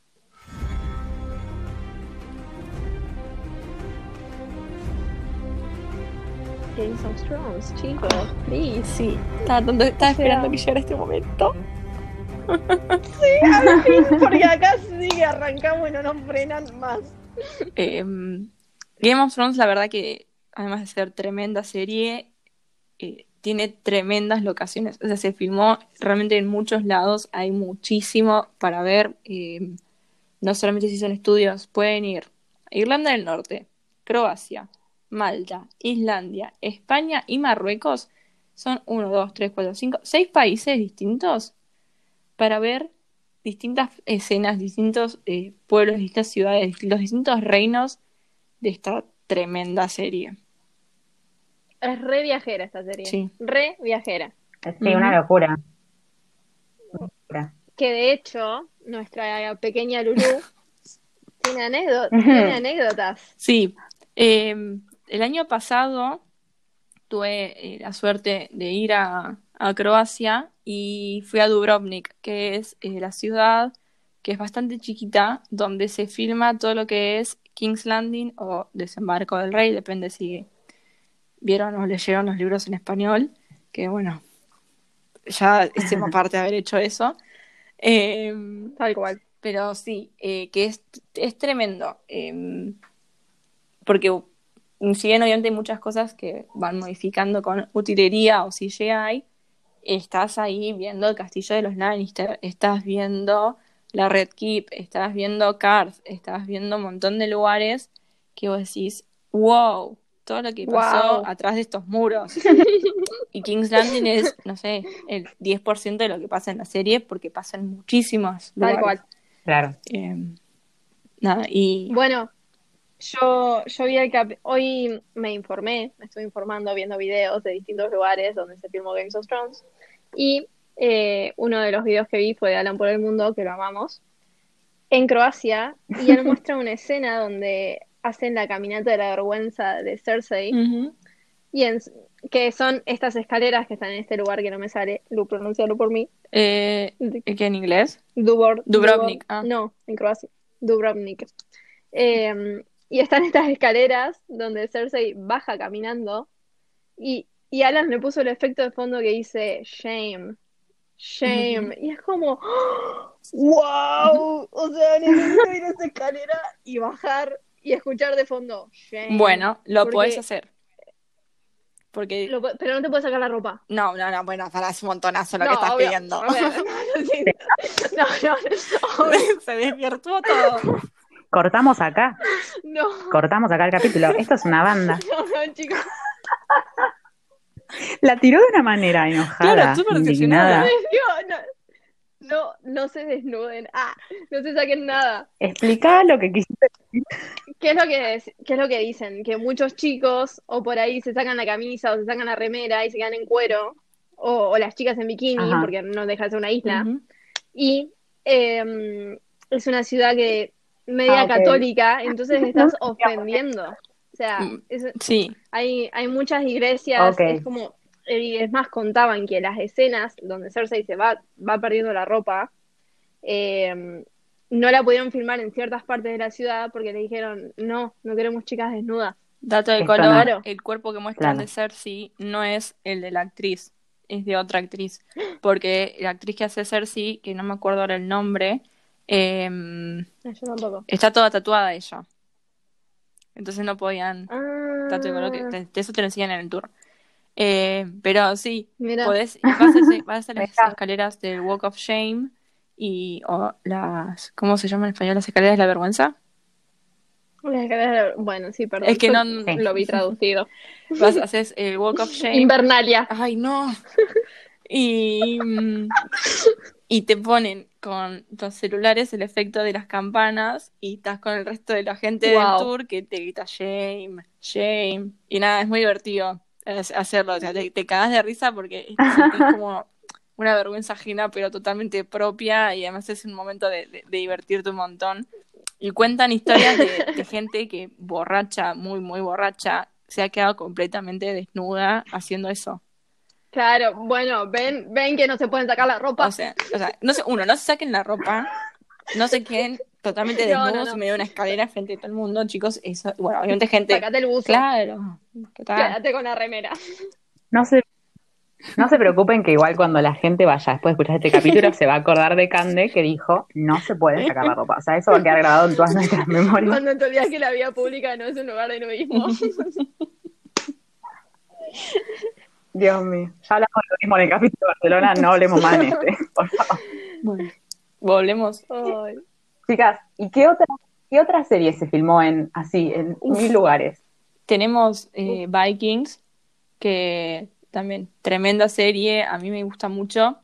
[6.77, 8.13] Game of Thrones, chicos,
[8.45, 8.83] please.
[8.85, 11.55] Sí, estaba, tanto- estaba esperando que llegara este momento.
[14.19, 16.99] Porque acá sí que arrancamos y no nos frenan más.
[17.75, 18.03] Eh,
[18.99, 22.31] Game of Thrones, la verdad que, además de ser tremenda serie,
[22.99, 24.99] eh, tiene tremendas locaciones.
[25.03, 29.15] O sea, se filmó realmente en muchos lados, hay muchísimo para ver.
[29.25, 29.71] eh,
[30.39, 32.25] no solamente si son estudios, pueden ir
[32.71, 33.65] a Irlanda del Norte,
[34.03, 34.67] Croacia,
[35.09, 38.09] Malta, Islandia, España y Marruecos.
[38.53, 41.53] Son uno, dos, tres, cuatro, cinco, seis países distintos
[42.35, 42.89] para ver
[43.43, 47.99] distintas escenas, distintos eh, pueblos, distintas ciudades, los distintos reinos
[48.59, 50.35] de esta tremenda serie.
[51.79, 53.05] Es re viajera esta serie.
[53.05, 53.29] Sí.
[53.39, 54.33] Re viajera.
[54.63, 55.55] Sí, una locura.
[56.91, 57.53] Locura.
[57.75, 60.21] Que de hecho, nuestra pequeña Lulú
[61.41, 61.69] tiene,
[62.09, 63.33] tiene anécdotas.
[63.37, 63.75] Sí,
[64.15, 66.23] eh, el año pasado
[67.07, 72.77] tuve eh, la suerte de ir a, a Croacia y fui a Dubrovnik, que es
[72.81, 73.73] eh, la ciudad
[74.21, 79.37] que es bastante chiquita, donde se filma todo lo que es King's Landing o Desembarco
[79.37, 80.45] del Rey, depende si
[81.39, 83.31] vieron o leyeron los libros en español,
[83.71, 84.21] que bueno,
[85.25, 87.17] ya hicimos parte de haber hecho eso.
[87.77, 89.21] Em, Tal cual.
[89.41, 90.83] pero sí, eh, que es,
[91.15, 91.99] es tremendo.
[92.07, 92.73] eh,
[93.85, 94.11] porque
[94.93, 99.23] si bien obviamente hay muchas cosas que van modificando con utilería o CGI,
[99.83, 103.57] estás ahí viendo el castillo de los Lannister, estás viendo
[103.93, 107.89] la Red Keep, estás viendo Karth, estás viendo un montón de lugares
[108.35, 111.25] que vos decís, wow, todo lo que pasó Wow.
[111.25, 112.33] atrás de estos muros.
[113.31, 116.99] Y King's Landing es, no sé, el 10% de lo que pasa en la serie
[116.99, 118.79] porque pasan muchísimos Tal lugares.
[118.81, 119.01] cual.
[119.43, 119.75] Claro.
[119.91, 120.15] Eh,
[121.21, 122.29] nada, y Bueno,
[122.99, 127.91] yo, yo vi el cap hoy me informé, me estoy informando viendo videos de distintos
[127.91, 129.63] lugares donde se filmó Games of Thrones.
[130.15, 133.43] Y eh, uno de los videos que vi fue de Alan por el Mundo, que
[133.43, 134.01] lo amamos,
[134.89, 135.75] en Croacia.
[135.89, 140.51] Y él muestra una escena donde hacen la caminata de la vergüenza de Cersei.
[141.51, 141.79] Y en,
[142.31, 145.77] que son estas escaleras que están en este lugar que no me sale, Lu, pronuncialo
[145.77, 146.09] por mí.
[146.31, 146.93] Eh,
[147.25, 147.99] ¿qué en inglés?
[148.15, 149.43] Dubor, Dubrovnik, Dubor- ah.
[149.45, 150.29] No, en Croacia.
[150.59, 151.27] Dubrovnik.
[151.91, 156.29] Eh, y están estas escaleras donde Cersei baja caminando
[156.97, 160.35] y, y Alan le puso el efecto de fondo que dice shame,
[160.97, 161.77] shame.
[161.81, 163.17] Y es como, ¡oh!
[163.33, 169.17] wow, o sea, necesito ir a esa escalera y bajar y escuchar de fondo shame.
[169.17, 170.51] Bueno, lo Porque podés hacer.
[171.91, 172.27] Porque.
[172.27, 173.63] lo pero no te puedes sacar la ropa.
[173.69, 175.87] No, no, no, bueno, para es un montonazo lo no, que estás obvio.
[175.87, 176.23] pidiendo.
[177.97, 178.35] No, no, no,
[178.99, 179.41] no, obvio.
[179.41, 180.79] Se desvirtuó todo.
[181.29, 182.17] Cortamos acá,
[182.63, 184.09] No, cortamos acá el capítulo.
[184.17, 184.97] Esto es una banda.
[185.11, 185.79] no, no, chicos.
[188.01, 190.63] La tiró de una manera enojada, Claro, súper indignada.
[190.63, 191.35] Digo, no,
[192.19, 193.67] no, no se desnuden.
[193.73, 193.93] Ah,
[194.31, 195.29] no se saquen nada.
[195.39, 196.67] Explicá lo que quisiste.
[197.59, 199.23] ¿Qué es lo que es- qué es lo que dicen?
[199.23, 202.85] Que muchos chicos o por ahí se sacan la camisa o se sacan la remera
[202.85, 203.75] y se quedan en cuero
[204.15, 205.59] o, o las chicas en bikini Ajá.
[205.61, 206.85] porque no deja de ser una isla
[207.53, 207.91] y
[208.25, 209.17] eh,
[209.49, 210.53] es una ciudad que
[210.87, 213.63] media Ah, católica, entonces estás ofendiendo.
[213.69, 217.75] O sea, es- Sí, hay, hay muchas iglesias, es como,
[218.07, 222.51] y es más, contaban que las escenas donde Cersei se va, va perdiendo la ropa,
[223.21, 224.03] eh,
[224.49, 228.15] no la pudieron filmar en ciertas partes de la ciudad porque le dijeron, no, no
[228.15, 229.15] queremos chicas desnudas.
[229.41, 230.41] dato de Esto color, Claro.
[230.45, 231.39] el cuerpo que muestran Claro.
[231.45, 233.73] de Cersei no es el de la actriz,
[234.07, 235.01] es de otra actriz.
[235.41, 238.61] Porque la actriz que hace Cersei, que no me acuerdo ahora el nombre,
[239.07, 239.49] eh,
[240.23, 240.83] Yo tampoco.
[240.87, 242.03] está toda tatuada ella.
[243.35, 244.27] Entonces no podían.
[244.31, 245.13] Ah, Dato de
[245.51, 246.69] de eso te lo enseñan en el tour.
[247.35, 248.67] Eh, pero sí,
[249.05, 250.67] podés, vas a, hacer- vas a las Mirá.
[250.69, 252.29] escaleras del Walk of Shame
[252.75, 253.21] y
[253.63, 255.15] las, ¿cómo se llama en español?
[255.15, 256.15] Las escaleras de la vergüenza.
[257.43, 258.89] las escaleras- bueno, sí, perdón.
[258.89, 259.55] Es que no- Sí.
[259.57, 260.47] lo vi traducido.
[260.99, 262.37] Vas, haces el Walk of Shame.
[262.37, 263.07] Invernalia.
[263.09, 263.71] Ay, no.
[264.67, 265.89] Y, mm,
[266.87, 271.45] y te ponen con los celulares el efecto de las campanas y estás con el
[271.45, 272.27] resto de la gente Wow.
[272.27, 275.11] del tour que te grita shame, shame.
[275.29, 277.35] Y nada, es muy divertido hacerlo.
[277.35, 278.99] O sea, te, te cagas de risa porque
[279.31, 279.85] es como
[280.37, 284.69] una vergüenza ajena, pero totalmente propia y además es un momento de, de- de divertirte
[284.69, 285.27] un montón.
[285.79, 291.33] Y cuentan historias de, de gente que borracha, muy, muy borracha, se ha quedado completamente
[291.33, 292.81] desnuda haciendo eso.
[293.51, 296.27] Claro, bueno, ven, ven que no se pueden sacar la ropa.
[296.27, 298.47] O sea, o sea, no sé, uno, no se saquen la ropa,
[299.15, 300.93] no se queden totalmente No, no, desnudos no.
[300.93, 302.79] en medio de una escalera frente a todo el mundo, chicos.
[302.83, 303.93] Eso, bueno, obviamente gente.
[303.93, 304.45] Sacate el buzo.
[304.45, 305.19] Claro.
[305.55, 306.71] Quédate con la remera.
[307.49, 307.81] No se,
[308.75, 311.85] no se preocupen que igual cuando la gente vaya después de escuchar este capítulo se
[311.85, 314.75] va a acordar de Cande que dijo no se puede sacar la ropa.
[314.77, 316.69] O sea, eso va a quedar grabado en todas nuestras memorias.
[316.69, 319.27] Cuando te olvidas que la vía pública no es un lugar de nudismo.
[322.77, 323.31] Dios mío.
[323.43, 326.17] Ya hablamos de lo mismo en el capítulo de Barcelona, no hablemos más en este,
[326.33, 326.79] por favor.
[327.23, 327.51] Bueno,
[327.99, 328.65] volvemos.
[328.69, 329.15] Ay.
[329.67, 330.65] Chicas, ¿y qué otra,
[331.09, 334.01] qué otra serie se filmó en así, en mil lugares?
[334.45, 336.23] Tenemos eh, Vikings,
[336.79, 340.37] que también tremenda serie, a mí me gusta mucho,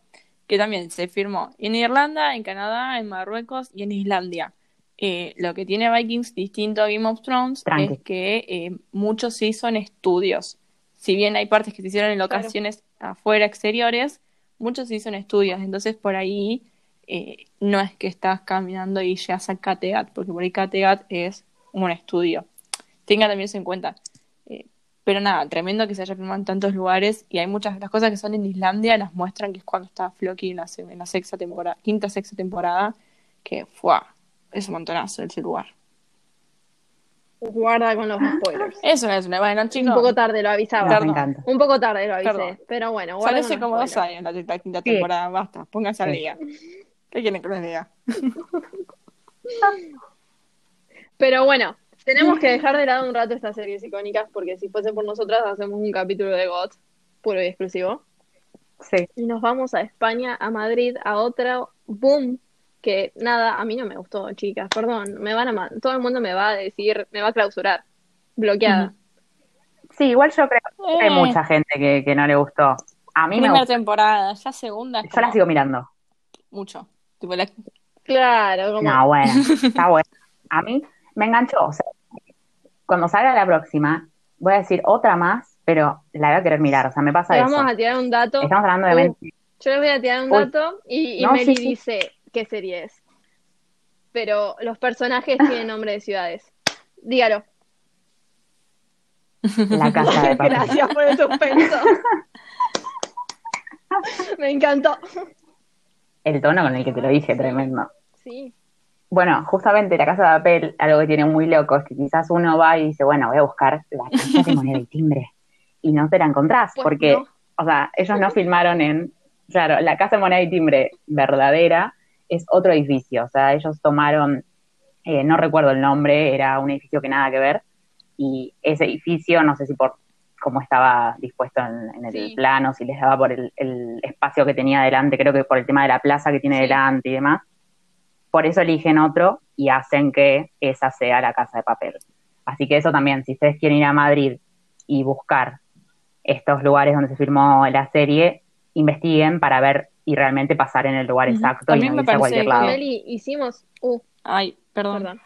[0.47, 4.53] que también se firmó en Irlanda, en Canadá, en Marruecos y en Islandia.
[4.97, 7.93] Eh, lo que tiene Vikings distinto a Game of Thrones Tranqui.
[7.93, 10.59] es que eh, muchos se hizo en estudios.
[11.03, 14.21] Si bien hay partes que se hicieron en locaciones afuera, exteriores,
[14.57, 15.59] muchos se hizo en estudios.
[15.61, 16.63] Entonces por ahí
[17.07, 21.43] eh, no es que estás caminando y llegas a Kattegat, porque por ahí Kattegat es
[21.73, 22.45] un estudio.
[23.03, 23.97] Tengan también eso en cuenta.
[24.45, 24.67] Eh,
[25.03, 28.09] pero nada, tremendo que se haya filmado en tantos lugares y hay muchas las cosas
[28.09, 31.05] que son en Islandia las muestran que es cuando está Floki en la, en la
[31.05, 32.95] sexta temporada, quinta sexta temporada,
[33.43, 33.97] que fue
[34.53, 35.65] es un montonazo ese lugar.
[37.51, 38.79] Guarda con los spoilers.
[38.81, 39.93] Eso no es una bueno, Un chicos.
[39.93, 40.99] poco tarde lo avisaba.
[41.45, 42.31] Un poco tarde lo avisé.
[42.31, 42.59] Perdón.
[42.67, 44.91] Pero bueno, guarda Sale como dos años la, la quinta Sí.
[44.91, 46.37] temporada, basta, pónganse al día.
[47.09, 47.89] ¿Qué quieren que les diga?
[51.17, 51.75] Pero bueno,
[52.05, 55.43] tenemos que dejar de lado un rato estas series icónicas porque si fuese por nosotras
[55.45, 56.73] hacemos un capítulo de GOT
[57.21, 58.03] puro y exclusivo.
[58.79, 59.07] Sí.
[59.15, 62.39] Y nos vamos a España, a Madrid, a otra boom
[62.83, 66.19] que nada, a mí no me gustó, chicas, perdón, me van a todo el mundo
[66.19, 67.83] me va a decir, me va a clausurar,
[68.35, 68.93] bloqueada.
[69.97, 70.59] Sí, igual yo creo
[70.99, 71.15] que hay Eh.
[71.15, 72.75] mucha gente que, que no le gustó.
[73.15, 73.73] A mí me Primera gustó.
[73.73, 75.01] temporada, ya segunda.
[75.03, 75.89] Yo la sigo mirando.
[76.51, 76.87] Mucho.
[77.19, 77.47] Tipo, la-
[78.03, 79.31] Claro, como No, bueno,
[79.63, 80.09] está bueno.
[80.49, 80.83] A mí
[81.15, 81.63] me enganchó.
[81.65, 81.85] O sea,
[82.85, 86.87] cuando salga la próxima, voy a decir otra más, pero la voy a querer mirar.
[86.87, 87.51] O sea, me pasa le eso.
[87.51, 88.41] vamos a tirar un dato.
[88.41, 89.33] Estamos hablando de mente.
[89.61, 90.37] Yo les voy a tirar un Uy.
[90.39, 91.67] dato y, y No, Meli sí, sí.
[91.69, 93.03] dice qué serie es.
[94.11, 96.51] Pero los personajes tienen nombre de ciudades.
[97.01, 97.43] Dígalo.
[99.69, 100.53] La casa de papel.
[100.53, 101.77] Gracias por el suspenso.
[104.39, 104.97] Me encantó.
[106.23, 107.89] El tono con el que te lo dije, tremendo.
[108.23, 108.53] Sí.
[109.09, 112.57] Bueno, justamente la casa de papel, algo que tiene muy loco es que quizás uno
[112.57, 115.31] va y dice, bueno, voy a buscar la casa de moneda y timbre.
[115.81, 117.27] Y no te la encontrás, Pues porque, no.
[117.57, 119.13] o sea, ellos no filmaron en,
[119.49, 121.93] claro, la casa de moneda y timbre verdadera
[122.35, 123.25] es otro edificio.
[123.25, 124.43] O sea, ellos tomaron,
[125.03, 127.61] eh, no recuerdo el nombre, era un edificio que nada que ver.
[128.17, 129.95] Y ese edificio, no sé si por
[130.41, 132.33] cómo estaba dispuesto en, en el Sí.
[132.35, 135.65] plano, si les daba por el, el espacio que tenía delante, creo que por el
[135.65, 136.61] tema de la plaza que tiene Sí.
[136.63, 137.41] delante y demás.
[138.29, 141.95] Por eso eligen otro y hacen que esa sea la casa de papel.
[142.45, 144.37] Así que eso también, si ustedes quieren ir a Madrid
[144.85, 145.59] y buscar
[146.23, 148.42] estos lugares donde se filmó la serie,
[148.73, 152.15] investiguen para ver y realmente pasar en el lugar exacto También y no me irse
[152.15, 152.65] a parece cualquier lado.
[152.65, 153.65] Meli, hicimos.
[153.81, 155.03] Uh, Ay, perdón.
[155.03, 155.21] perdón.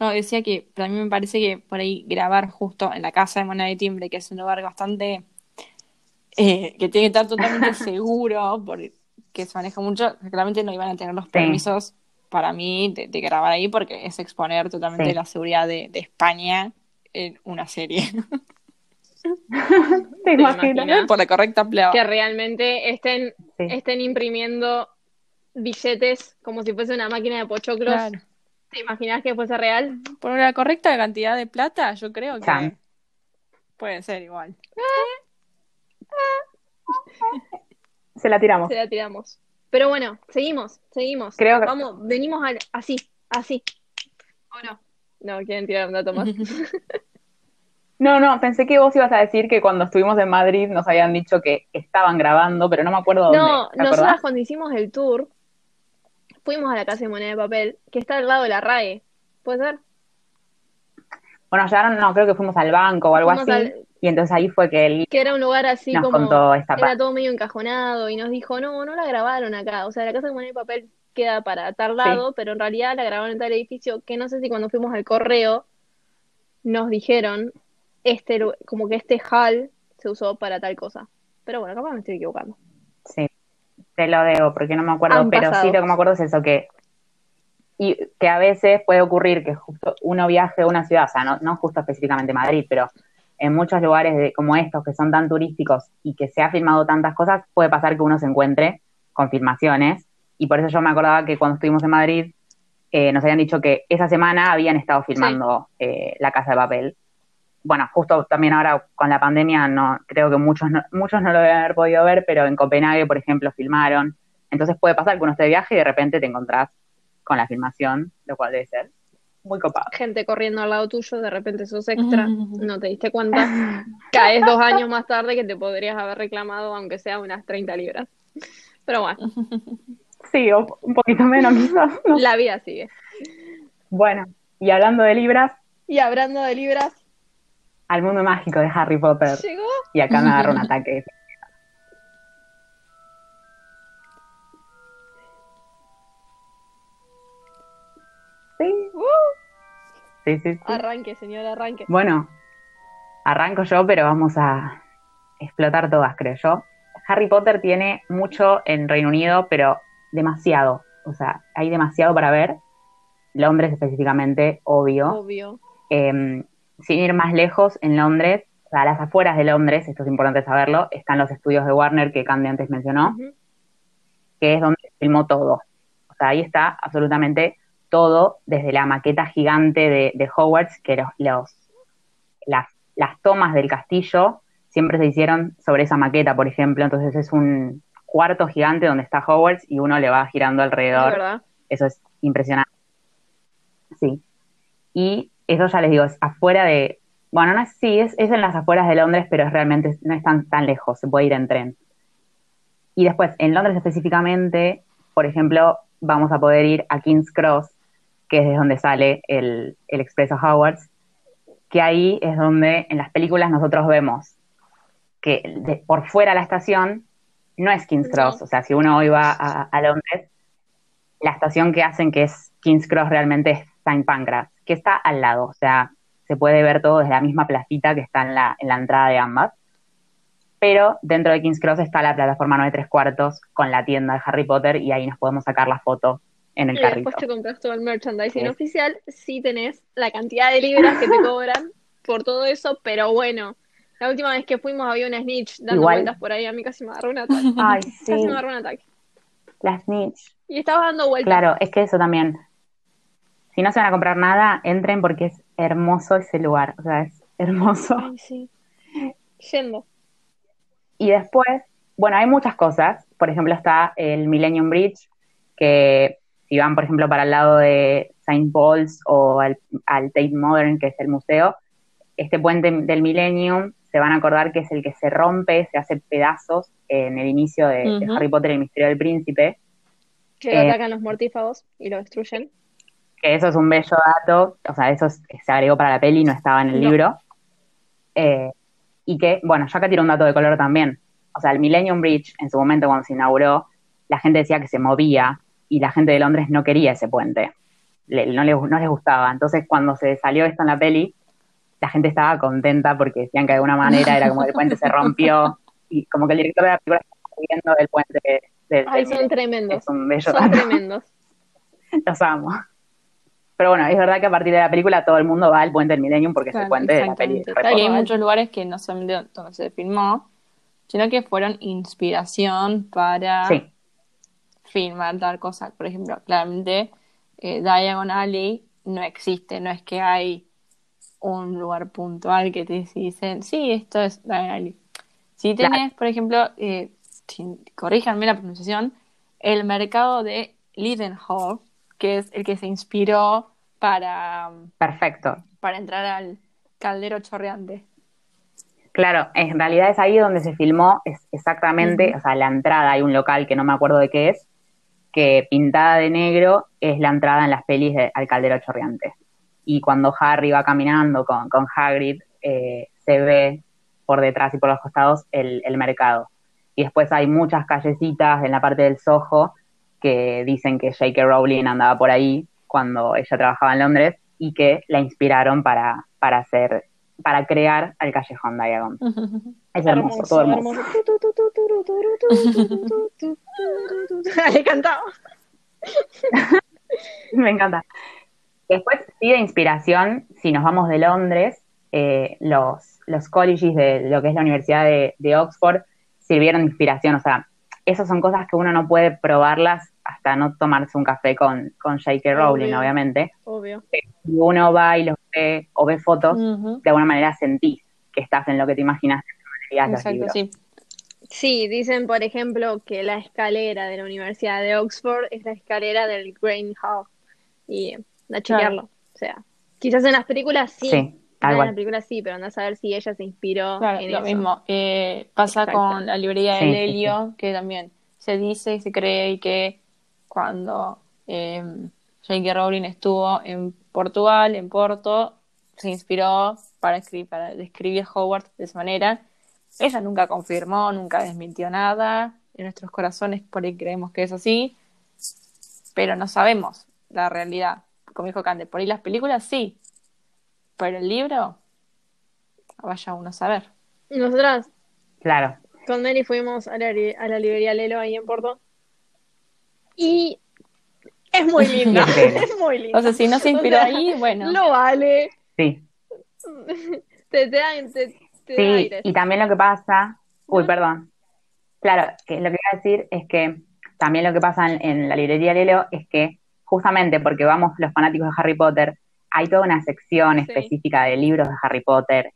[0.00, 3.40] No, decía que para mí me parece que por ahí grabar justo en la casa
[3.40, 5.24] de Moneda de Timbre, que es un lugar bastante
[6.36, 8.92] eh, que tiene que estar totalmente seguro, porque
[9.34, 11.94] se maneja mucho, claramente no iban a tener los permisos
[12.28, 15.14] para mí de, de grabar ahí porque es exponer totalmente Sí.
[15.14, 16.72] la seguridad de, de España
[17.12, 18.02] en una serie.
[20.24, 20.74] ¿Te imaginas?
[20.86, 21.06] imaginas?
[21.06, 21.92] por la correcta empleada.
[21.92, 23.66] Que realmente estén, Sí.
[23.70, 24.88] estén imprimiendo
[25.54, 27.94] billetes como si fuese una máquina de pochoclos.
[27.94, 28.20] Claro.
[28.70, 29.98] ¿Te imaginas que fuese real?
[30.20, 32.78] Por la correcta cantidad de plata, yo creo que Chan.
[33.76, 34.54] puede ser igual.
[38.16, 38.68] Se la tiramos.
[38.68, 39.38] Se la tiramos.
[39.70, 41.36] Pero bueno, seguimos, seguimos.
[41.36, 42.96] Creo que- Vamos, venimos al, así,
[43.30, 43.62] así.
[44.50, 44.80] ¿O no?
[45.20, 46.28] No, quieren tirar un dato más.
[47.98, 51.12] No, no, pensé que vos ibas a decir que cuando estuvimos en Madrid nos habían
[51.12, 53.38] dicho que estaban grabando, pero no me acuerdo dónde.
[53.38, 55.28] No, ¿Te nosotras cuando hicimos el tour,
[56.44, 59.02] fuimos a la casa de moneda de papel, que está al lado de la RAE.
[59.42, 59.78] ¿Puede ser?
[61.50, 63.52] Bueno, llegaron, no, creo que fuimos al banco o algo Fuimos así.
[63.52, 66.18] al- Y entonces ahí fue que él Que era un lugar así nos como.
[66.18, 69.86] contó esta Era todo medio encajonado y nos dijo, no, no la grabaron acá.
[69.86, 72.94] O sea, la casa de moneda y papel queda para tal lado, pero en realidad
[72.94, 75.66] la grabaron en tal edificio que no sé si cuando fuimos al correo
[76.62, 77.52] nos dijeron,
[78.04, 81.08] este, como que este hall se usó para tal cosa.
[81.44, 82.56] Pero bueno, capaz me estoy equivocando.
[83.04, 83.26] Sí,
[83.94, 85.62] te lo debo porque no me acuerdo, Han pero pasado.
[85.66, 86.68] sí lo que me acuerdo es eso, que,
[87.78, 91.24] y, que a veces puede ocurrir que justo uno viaje a una ciudad, o sea,
[91.24, 92.88] no, no justo específicamente Madrid, pero
[93.38, 96.84] en muchos lugares de, como estos que son tan turísticos y que se ha filmado
[96.86, 98.82] tantas cosas, puede pasar que uno se encuentre
[99.12, 100.06] con filmaciones.
[100.38, 102.34] Y por eso yo me acordaba que cuando estuvimos en Madrid,
[102.90, 106.96] eh, nos habían dicho que esa semana habían estado filmando eh, La Casa de Papel.
[107.64, 111.40] Bueno, justo también ahora con la pandemia, no creo que muchos no, muchos no lo
[111.40, 114.16] deben haber podido ver, pero en Copenhague, por ejemplo, filmaron.
[114.50, 116.70] Entonces puede pasar que uno esté de viaje y de repente te encontrás
[117.24, 118.90] con la filmación, lo cual debe ser
[119.44, 119.86] muy copado.
[119.92, 122.64] Gente corriendo al lado tuyo, de repente sos extra, Mm.
[122.64, 123.84] no te diste cuenta.
[124.12, 128.08] Caes dos años más tarde que te podrías haber reclamado, aunque sea unas 30 libras.
[128.84, 129.18] Pero bueno,
[130.32, 131.92] Sí, o un poquito menos quizás.
[132.06, 132.18] no.
[132.18, 132.88] la vida sigue.
[133.90, 134.26] Bueno,
[134.58, 135.52] y hablando de libras,
[135.86, 136.92] Y hablando de libras,
[137.88, 139.36] al mundo mágico de Harry Potter.
[139.42, 139.62] llegó.
[139.92, 141.04] Y acá me agarra un ataque.
[148.58, 149.00] Sí, Uh,
[150.24, 150.60] sí, sí, sí.
[150.66, 151.84] arranque, señor, arranque.
[151.88, 152.28] Bueno,
[153.24, 154.82] arranco yo, pero vamos a
[155.38, 156.64] explotar todas, creo yo.
[157.06, 159.80] Harry Potter tiene mucho en Reino Unido, pero
[160.12, 160.84] demasiado.
[161.04, 162.56] O sea, hay demasiado para ver.
[163.34, 165.20] Londres específicamente, obvio.
[165.20, 165.60] Obvio.
[165.90, 166.44] Eh,
[166.80, 170.08] sin ir más lejos, en Londres, o sea, a las afueras de Londres, esto es
[170.08, 173.16] importante saberlo, están los estudios de Warner que Candy antes mencionó,
[174.40, 175.62] que es donde filmó todo.
[176.08, 177.56] O sea, ahí está absolutamente
[177.88, 181.54] todo, desde la maqueta gigante de, de Hogwarts, que los, los-
[182.46, 186.84] las, las tomas del castillo siempre se hicieron sobre esa maqueta, por ejemplo.
[186.84, 191.12] Entonces es un cuarto gigante donde está Hogwarts y uno le va girando alrededor.
[191.68, 192.70] Eso es impresionante.
[194.00, 194.22] Sí.
[194.94, 197.00] Y eso ya les digo, es afuera de.
[197.30, 200.14] Bueno, no es, sí, es, es en las afueras de Londres, pero es realmente no
[200.14, 201.76] es tan, tan lejos, se puede ir en tren.
[202.94, 204.82] Y después, en Londres específicamente,
[205.14, 207.68] por ejemplo, vamos a poder ir a King's Cross,
[208.28, 210.88] que es de donde sale el, el Expreso Hogwarts,
[211.68, 214.34] que ahí es donde en las películas nosotros vemos
[215.20, 217.04] que de- por fuera la estación
[217.56, 218.08] no es King's.
[218.08, 220.30] Cross, o sea, si uno hoy va a, a Londres,
[221.20, 224.04] la estación que hacen que es King's Cross realmente es St.
[224.04, 225.90] Pancras, que está al lado, o sea,
[226.28, 229.08] se puede ver todo desde la misma placita que está en la, en la entrada
[229.08, 229.52] de ambas.
[230.60, 234.20] Pero dentro de King's Cross está la plataforma 9 3 cuartos con la tienda de
[234.24, 236.20] Harry Potter y ahí nos podemos sacar la foto
[236.56, 236.96] en el Y carrito.
[237.10, 238.48] después te compras todo el merchandising Sí.
[238.48, 241.70] oficial si tenés la cantidad de libras que te cobran
[242.04, 243.54] por todo eso, pero bueno.
[244.00, 245.96] La última vez que fuimos había una snitch dando Igual.
[245.96, 247.52] vueltas por ahí, a mí casi me agarró un ataque.
[247.56, 248.84] Ay, Casi sí, me agarró un ataque.
[249.62, 250.34] la snitch.
[250.48, 251.26] Y estabas dando vueltas.
[251.32, 252.36] Claro, es que eso también.
[253.58, 257.02] Si no se van a comprar nada, entren porque es hermoso ese lugar, o sea,
[257.02, 257.96] es hermoso.
[257.98, 258.48] Ay, sí.
[259.50, 259.84] Yendo.
[260.96, 261.64] Y después,
[261.96, 263.04] bueno, hay muchas cosas.
[263.18, 265.08] Por ejemplo, está el Millennium Bridge,
[265.56, 268.48] que si van, por ejemplo, para el lado de St.
[268.52, 271.56] Paul's o al, al Tate Modern, que es el museo,
[272.16, 275.78] este puente del Millennium, se van a acordar que es el que se rompe, se
[275.78, 278.06] hace pedazos en el inicio de.
[278.14, 279.58] Harry Potter y el Misterio del Príncipe.
[280.38, 282.52] Que lo Eh, atacan los mortífagos y lo destruyen.
[283.22, 286.24] Que eso es un bello dato, o sea, eso es- se agregó para la peli,
[286.24, 286.88] no estaba en el No.
[286.90, 287.16] libro.
[288.14, 288.50] Eh,
[289.04, 290.98] y que, bueno, yo acá tiro un dato de color también.
[291.34, 293.66] O sea, el Millennium Bridge, en su momento cuando se inauguró,
[294.08, 297.52] la gente decía que se movía y la gente de Londres no quería ese puente.
[298.06, 299.30] Le- no, les, no les gustaba.
[299.30, 301.14] Entonces, cuando se salió esto en la peli,
[301.80, 304.76] la gente estaba contenta porque decían que de alguna manera era como que el puente
[304.76, 305.58] se rompió
[305.88, 308.20] y como que el director de la película estaba viendo el puente
[308.68, 309.84] del Ay, del son tremendos.
[309.88, 311.04] Bello Son tremendos.
[312.06, 312.50] Los amo.
[313.58, 315.72] Pero bueno, es verdad que a partir de la película todo el mundo va al
[315.72, 318.64] puente del Millennium porque es el Claro, puente de la Y hay muchos lugares que
[318.64, 320.30] no solamente donde se filmó,
[320.88, 323.62] sino que fueron inspiración para Sí,
[324.64, 325.70] filmar tal cosa.
[325.76, 326.90] Por ejemplo, claramente
[327.38, 330.46] eh, Diagon Alley no existe, no es que hay
[331.20, 334.76] un lugar puntual que te dicen, sí, esto es Diagon Alley.
[335.36, 336.90] Si tenés, por ejemplo, eh,
[337.74, 338.92] corríjanme la pronunciación,
[339.40, 341.60] el mercado de Leadenhall,
[341.98, 345.36] que es el que se inspiró para, perfecto.
[345.60, 346.38] para entrar al
[346.78, 347.84] caldero chorreante.
[348.92, 353.02] Claro, en realidad es ahí donde se filmó es exactamente, o sea, la entrada, hay
[353.02, 354.48] un local que no me acuerdo de qué es,
[355.12, 359.14] que pintada de negro es la entrada en las pelis de Al Caldero Chorreante.
[359.64, 363.62] Y cuando Harry va caminando con, con Hagrid, eh, se ve
[364.04, 366.28] por detrás y por los costados el, el mercado.
[366.74, 369.54] Y después hay muchas callecitas en la parte del Soho
[370.00, 371.24] que dicen que J.K.
[371.24, 376.38] Rowling andaba por ahí cuando ella trabajaba en Londres y que la inspiraron para, para
[376.38, 376.84] hacer
[377.22, 378.98] para crear al Callejón Diagon.
[379.74, 380.80] Es hermoso, todo hermoso.
[384.52, 385.02] Le cantaba.
[387.32, 387.84] Me encanta.
[388.68, 391.62] Después, sí, de inspiración, si nos vamos de Londres,
[392.40, 395.82] los, los colleges de lo que es la Universidad de, de Oxford
[396.18, 397.14] sirvieron de inspiración.
[397.14, 397.47] O sea,
[397.90, 401.98] esas son cosas que uno no puede probarlas hasta no tomarse un café con, con
[401.98, 402.34] J.K.
[402.34, 402.80] Rowling, Obvio.
[402.80, 403.32] obviamente.
[403.44, 403.82] Obvio.
[403.90, 407.82] Si uno va y los ve o ve fotos, de alguna manera sentís
[408.12, 410.50] que estás en lo que te imaginas que leías los Exacto, sí.
[411.30, 416.06] Sí, dicen, por ejemplo, que la escalera de la Universidad de Oxford es la escalera
[416.06, 417.06] del Grain Hall.
[417.66, 417.96] Y
[418.32, 418.84] a chequearlo.
[419.14, 419.42] O sea,
[419.78, 420.90] quizás en las películas sí.
[420.90, 421.66] Sí, tal en cual.
[421.66, 424.26] las películas sí, pero anda a saber si ella se inspiró Claro, en lo eso.
[424.26, 424.62] mismo.
[424.68, 425.78] Eh, pasa Exacto.
[425.78, 429.80] con la librería Sí, del sí, Helio, que también se dice y se cree que
[430.28, 431.62] cuando eh,
[432.26, 432.54] J.K.
[432.54, 435.34] Rowling estuvo en Portugal, en Porto,
[435.76, 439.22] se inspiró para escribir, para describir Hogwarts de esa manera.
[439.78, 442.34] Ella nunca confirmó, nunca desmintió nada.
[442.54, 444.76] En nuestros corazones por ahí creemos que es así,
[445.94, 447.82] pero no sabemos la realidad.
[448.14, 449.76] Como dijo Cande, por ahí las películas sí,
[450.78, 451.58] pero el libro,
[452.82, 453.64] vaya uno a saber.
[454.08, 454.70] Nosotras
[455.20, 455.58] Claro.
[455.86, 458.58] con Mary fuimos a la, a la librería Lelo ahí en Porto.
[459.96, 460.38] Y
[461.32, 462.06] es muy linda.
[462.06, 462.98] Sí, es muy linda.
[462.98, 464.50] O sea, si no se inspiró O sea, ahí, bueno.
[464.50, 465.30] Lo vale.
[465.56, 465.82] Sí.
[467.30, 469.00] Te, te dan, te, te Sí, aires.
[469.04, 470.66] y también lo que pasa, uy, ¿No?
[470.66, 471.12] perdón.
[471.80, 473.60] Claro, que lo que iba a decir es que
[473.98, 477.92] también lo que pasa en, en la librería Lelo es que justamente porque vamos los
[477.92, 478.98] fanáticos de Harry Potter,
[479.30, 480.40] hay toda una sección Sí.
[480.48, 482.32] específica de libros de Harry Potter.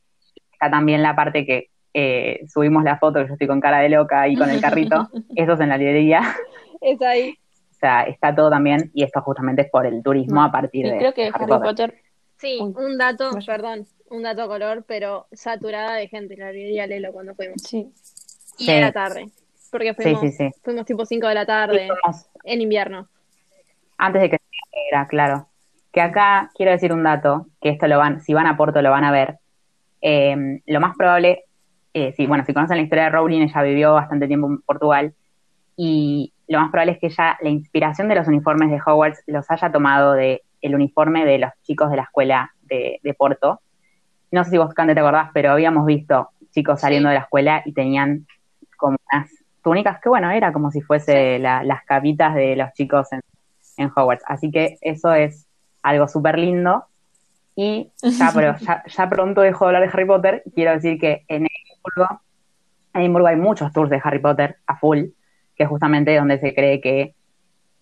[0.52, 3.88] Está también la parte que eh, subimos la foto, que yo estoy con cara de
[3.90, 6.22] loca ahí con el carrito, eso es en la librería.
[6.80, 7.34] Es ahí.
[7.70, 10.90] O sea, está todo también, y esto justamente es por el turismo a partir Y
[10.90, 11.94] de, creo que Harry Potter,
[12.38, 12.72] Sí, Uy.
[12.76, 17.60] un dato, perdón, un dato color, pero saturada de gente la librería Lelo cuando fuimos.
[17.62, 17.92] sí.
[18.58, 18.70] Y Sí.
[18.70, 19.26] era tarde.
[19.70, 20.50] Porque fuimos, Sí, sí, sí.
[20.62, 21.88] fuimos tipo 5 de la tarde,
[22.44, 23.08] Y en invierno.
[23.98, 24.36] antes de que
[24.90, 25.46] era claro.
[25.92, 28.90] Que acá quiero decir un dato, que esto lo van, si van a Porto lo
[28.90, 29.38] van a ver.
[30.00, 31.44] Eh, lo más probable,
[31.94, 35.14] eh, sí, bueno, si conocen la historia de Rowling, ella vivió bastante tiempo en Portugal
[35.76, 39.50] y lo más probable es que ella, la inspiración de los uniformes de Hogwarts los
[39.50, 43.60] haya tomado de el uniforme de los chicos de la escuela de, de Porto.
[44.30, 46.82] No sé si vos, Cande, te acordás, pero habíamos visto chicos Sí.
[46.82, 48.26] saliendo de la escuela y tenían
[48.76, 49.30] como unas
[49.62, 53.20] túnicas que, bueno, era como si fuese la- las capitas de los chicos en,
[53.76, 54.24] en Hogwarts.
[54.26, 55.46] Así que eso es
[55.82, 56.84] algo súper lindo.
[57.54, 60.42] Y ya, pero ya, ya pronto dejo de hablar de Harry Potter.
[60.54, 62.20] Quiero decir que en Edimburgo,
[62.94, 65.04] en Edimburgo hay muchos tours de Harry Potter a full,
[65.56, 67.14] que es justamente donde se cree que